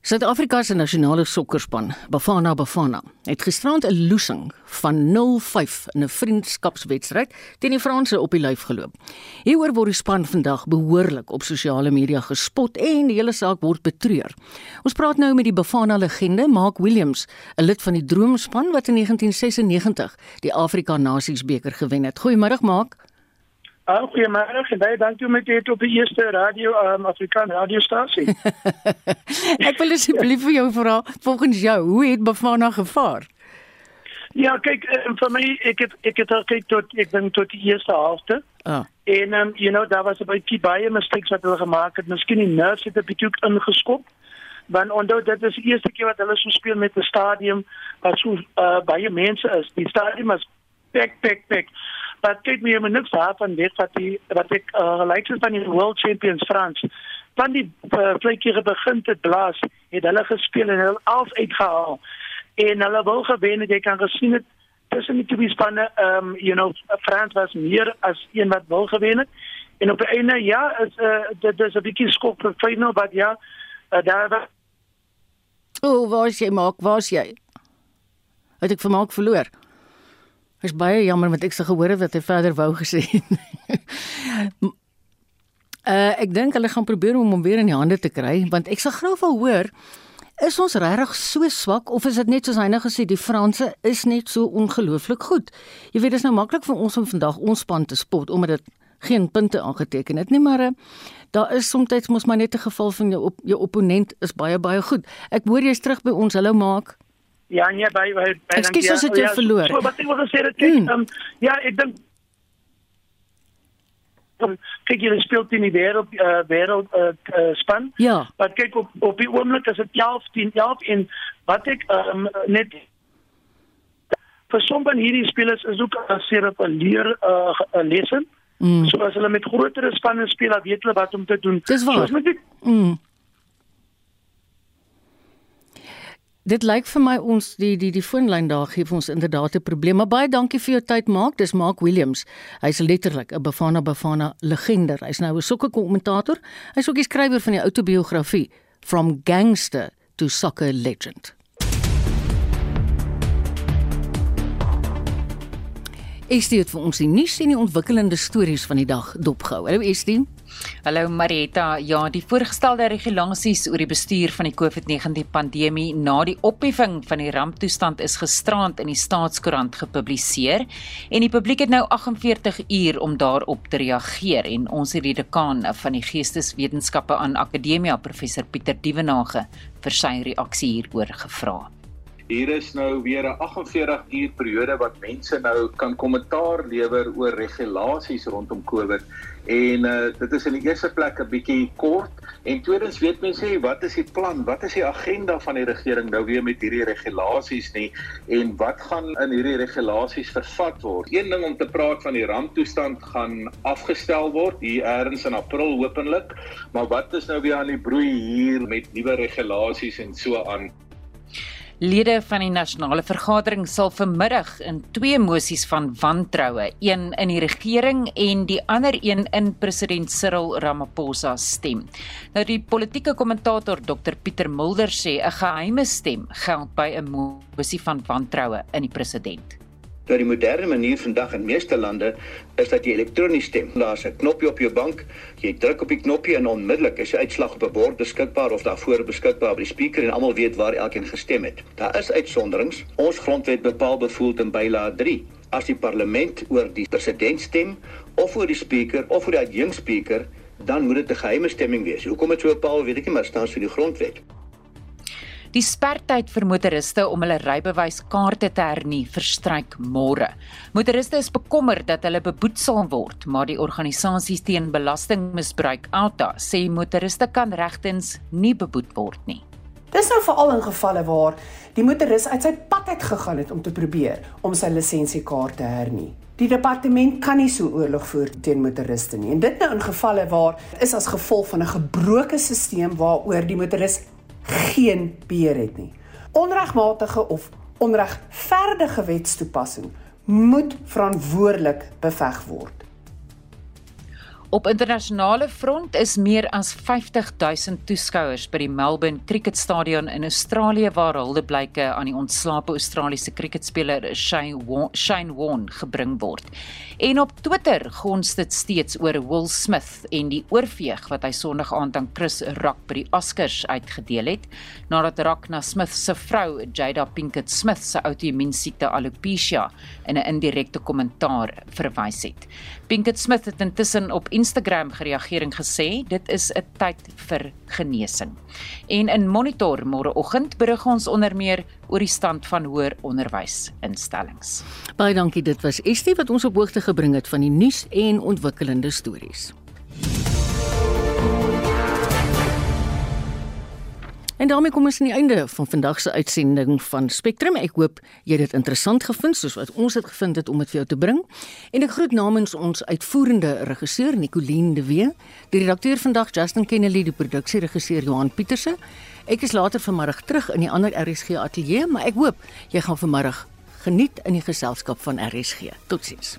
[0.00, 7.34] Suid-Afrika se nasionale sokkerspan, Bafana Bafana, het gisterand 'n losing van 0-5 in 'n vriendskapswedstryd
[7.58, 8.94] teen die Franse op die lyf geloop.
[9.44, 13.82] Hieroor word die span vandag behoorlik op sosiale media gespot en die hele saak word
[13.82, 14.34] betreur.
[14.82, 17.26] Ons praat nou met die Bafana legende, Mark Williams,
[17.56, 22.20] 'n lid van die Droomspan wat in 1996 die Afrika Nasies beker gewen het.
[22.20, 22.96] Goeiemôre, Mark.
[23.90, 28.28] Ah, goeiemôre en baie dankie om dit op die eerste radio um, Afrikaan radiostasie.
[29.68, 33.26] ek wil asseblief vir jou vra, volgens jou, hoe het Bafana gevaar?
[34.38, 37.50] Ja, kyk, um, vir my ek het ek het al kyk tot ek dink tot
[37.50, 38.38] die eerste helfte.
[38.62, 38.84] Ah.
[39.10, 42.06] En um, you know, daar was 'n bietjie baie mistakes wat hulle gemaak het.
[42.06, 44.06] Miskien die nerves het 'n bietjie ingeskop.
[44.66, 47.66] Want onthou dit is die eerste keer wat hulle so speel met 'n stadion
[48.06, 49.72] wat so uh, baie mense is.
[49.74, 50.46] Die stadion was
[50.92, 51.66] pek pek pek.
[52.20, 55.64] Maar kyk my maar niks daarvan weet wat die wat ek uh, like van die
[55.64, 56.84] World Champions Frans.
[57.34, 62.00] Van die uh, vletjie begin te blaas, het hulle gespeel en hulle af uitgehaal.
[62.54, 64.44] En hulle wil gewen het, jy kan gesien het
[64.88, 66.72] tussen die twee spanne, um you know,
[67.06, 69.28] Frans was meer as een wat wil gewen het.
[69.78, 73.08] En op die einde ja, is uh, dit is 'n bietjie skok vir final, maar
[73.12, 73.38] ja,
[73.90, 74.48] uh, daar was
[75.80, 76.74] O, oh, waar is jy maak?
[76.84, 77.30] Waar is jy?
[78.60, 79.48] Het ek vermaak verloor?
[80.62, 83.00] Is baie jammer want ek se gehoor het wat hy verder wou gesê.
[84.60, 88.68] uh ek dink hulle gaan probeer om hom weer in die hande te kry want
[88.68, 89.70] ek sal graag wil hoor
[90.44, 93.70] is ons regtig so swak of is dit net soos hy nou gesê die Franse
[93.84, 95.50] is net so ongelooflik goed.
[95.92, 98.56] Jy weet dit is nou maklik vir ons om vandag ons span te spot omdat
[98.56, 98.70] dit
[99.08, 100.72] geen punte aangeteken het nie maar uh,
[101.32, 104.58] daar is soms mos maar net 'n geval van jou op jou opponent is baie
[104.58, 105.06] baie goed.
[105.30, 106.34] Ek hoor jy's terug by ons.
[106.34, 106.96] Hallo maak.
[107.50, 109.66] Ja, nee, by by by Ek skiet as dit jou verloor.
[109.72, 110.88] So, wat ek wil gesê het, kyk, mm.
[110.94, 111.06] um,
[111.42, 111.96] ja, ek dink
[114.46, 114.54] um,
[114.88, 117.90] kyk jy speel teen die wêreld uh, wêreld uh, uh, span.
[118.02, 118.22] Ja.
[118.38, 121.04] Maar kyk op op die oomblik is dit 11 10 11 en
[121.50, 122.78] wat ek um, net
[124.50, 128.22] vir sommige hierdie spelers is ook as hulle op 'n leer 'n uh, lesse.
[128.60, 128.86] Mm.
[128.88, 131.60] So as hulle met groter spanne speel, dan weet hulle wat om te doen.
[131.64, 132.06] Dis waar.
[132.06, 132.98] So, met die, mm.
[136.50, 139.62] Dit lyk vir my ons die die die foonlyn daar gee vir ons inderdaad 'n
[139.62, 139.96] probleem.
[139.96, 141.36] Maar baie dankie vir jou tyd maak.
[141.36, 142.24] Dis Mark Williams.
[142.60, 144.96] Hy's letterlik 'n Bafana Bafana legende.
[144.98, 146.38] Hy's nou 'n sokker kommentator.
[146.74, 151.34] Hy's ook die skrywer van die outobiografie From Gangster to Soccer Legend.
[156.26, 159.66] Estie het vir ons die nuus en die ontwikkelende stories van die dag dopgehou.
[159.66, 160.26] Hallo Estie.
[160.84, 161.78] Hallo Marietta.
[161.78, 167.22] Ja, die voorgestelde regulasies oor die bestuur van die COVID-19 pandemie na die opheffing van
[167.22, 173.00] die ramptoestand is gisterand in die Staatskoerant gepubliseer en die publiek het nou 48 uur
[173.00, 178.44] om daarop te reageer en ons het die dekaan van die Geesteswetenskappe aan Akademia professor
[178.44, 179.46] Pieter Dievenage
[179.84, 181.60] vir sy reaksie hieroor gevra.
[182.30, 187.34] Hier is nou weer 'n 48 uur periode wat mense nou kan kommentaar lewer oor
[187.34, 189.02] regulasies rondom COVID.
[189.46, 192.12] En uh, dit is in die eerste plek 'n bietjie kort.
[192.44, 195.64] En tweedens weet mense nie wat is die plan, wat is die agenda van die
[195.64, 197.90] regering nou weer met hierdie regulasies nie?
[198.28, 201.10] En wat gaan in hierdie regulasies vervat word.
[201.10, 205.82] Een ding om te praat van die ramptoestand gaan afgestel word hier eers in April
[205.82, 206.30] hopelik,
[206.72, 210.70] maar wat is nou weer aan die broei hier met nuwe regulasies en so aan?
[211.80, 217.38] Lede van die nasionale vergadering sal vanmiddag in twee mosies van wantroue, een in die
[217.40, 221.86] regering en die ander een in president Cyril Ramaphosa stem.
[222.34, 227.80] Nou die politieke kommentator Dr Pieter Mulder sê 'n geheime stem geld by 'n mosie
[227.80, 229.59] van wantroue in die president.
[230.10, 232.08] Nou die moderne manier vandag in meeste lande
[232.58, 233.68] is dat jy elektronies stem.
[233.78, 235.04] Daar's 'n knoppie op jou bank,
[235.38, 238.62] jy druk op die knoppie en onmiddellik is die uitslag op 'n bord beskikbaar of
[238.62, 241.62] daarvoor beskikbaar by die spreker en almal weet waar elkeen gestem het.
[241.76, 242.84] Daar is uitsonderings.
[242.96, 247.78] Ons grondwet bepaal bevoeld in byla 3 as die parlement oor die president stem
[248.14, 250.26] of oor die spreker of oor die adjunkspreker,
[250.64, 252.04] dan moet dit 'n geheime stemming wees.
[252.04, 254.20] Hoekom dit so bepaal, weet ek nie, maar staan so in die grondwet.
[255.50, 260.28] Die spertyd vir motoriste om hulle rybewyskaarte te hernie verstryk môre.
[260.78, 266.60] Motoriste is bekommerd dat hulle beboet sal word, maar die organisasies teen belastingmisbruik Alta sê
[266.70, 269.40] motoriste kan regtens nie beboet word nie.
[269.90, 271.40] Dis nou veral in gevalle waar
[271.74, 275.66] die motoris uit sy pad uit gegaan het om te probeer om sy lisensiekaart te
[275.66, 276.12] hernie.
[276.38, 279.34] Die departement kan nie so oorlog voer teen motoriste nie.
[279.34, 283.58] En dit nou in gevalle waar is as gevolg van 'n gebroke stelsel waaroor die
[283.58, 283.98] motoris
[284.50, 285.92] geen beheer het nie.
[286.32, 287.48] Onregmatige of
[287.78, 289.86] onregverdige wetstoepassing
[290.24, 292.79] moet verantwoordelik beveg word.
[294.50, 301.14] Op internasionale front is meer as 50000 toeskouers by die Melbourne Cricketstadion in Australië waar
[301.14, 306.50] huldeblyke aan die ontslape Australiese cricketspeler Shane Warne, Shane Warne gebring word.
[306.98, 311.70] En op Twitter gons dit steeds oor Will Smith en die oorveeg wat hy Sondag
[311.70, 314.50] aand aan Chris Rock by die Oscars uitgedeel het
[314.90, 319.68] nadat Rock na Smith se vrou Jada Pinkett Smith se outoimmuunsiekte alopecia
[320.10, 322.50] in 'n indirekte kommentaar verwys het.
[322.88, 328.32] Pinkett Smith het intussen op Instagram gereageer en gesê dit is 'n tyd vir genesing.
[328.88, 334.62] En in Monitor môreoggend berig ons onder meer oor die stand van hoër onderwysinstellings.
[334.96, 338.20] Baie dankie, dit was Estie wat ons op hoogte gebring het van die nuus en
[338.20, 339.52] ontwikkelende stories.
[344.40, 347.58] En daarmee kom ons aan die einde van vandag se uitsending van Spectrum.
[347.60, 350.72] Ek hoop jy het dit interessant gevind soos wat ons dit gevind het om dit
[350.72, 351.20] vir jou te bring.
[351.76, 355.12] En ek groet namens ons uitvoerende regisseur Nicoline de Wee,
[355.52, 358.78] die redakteur vandag Justin Kennedy, die produksieregisseur Johan Pieterse.
[359.28, 363.04] Ek is later vanmiddag terug in die ander RSG ateljee, maar ek hoop jy gaan
[363.04, 363.44] vanmiddag
[363.84, 365.68] geniet in die geselskap van RSG.
[365.92, 366.38] Totsiens.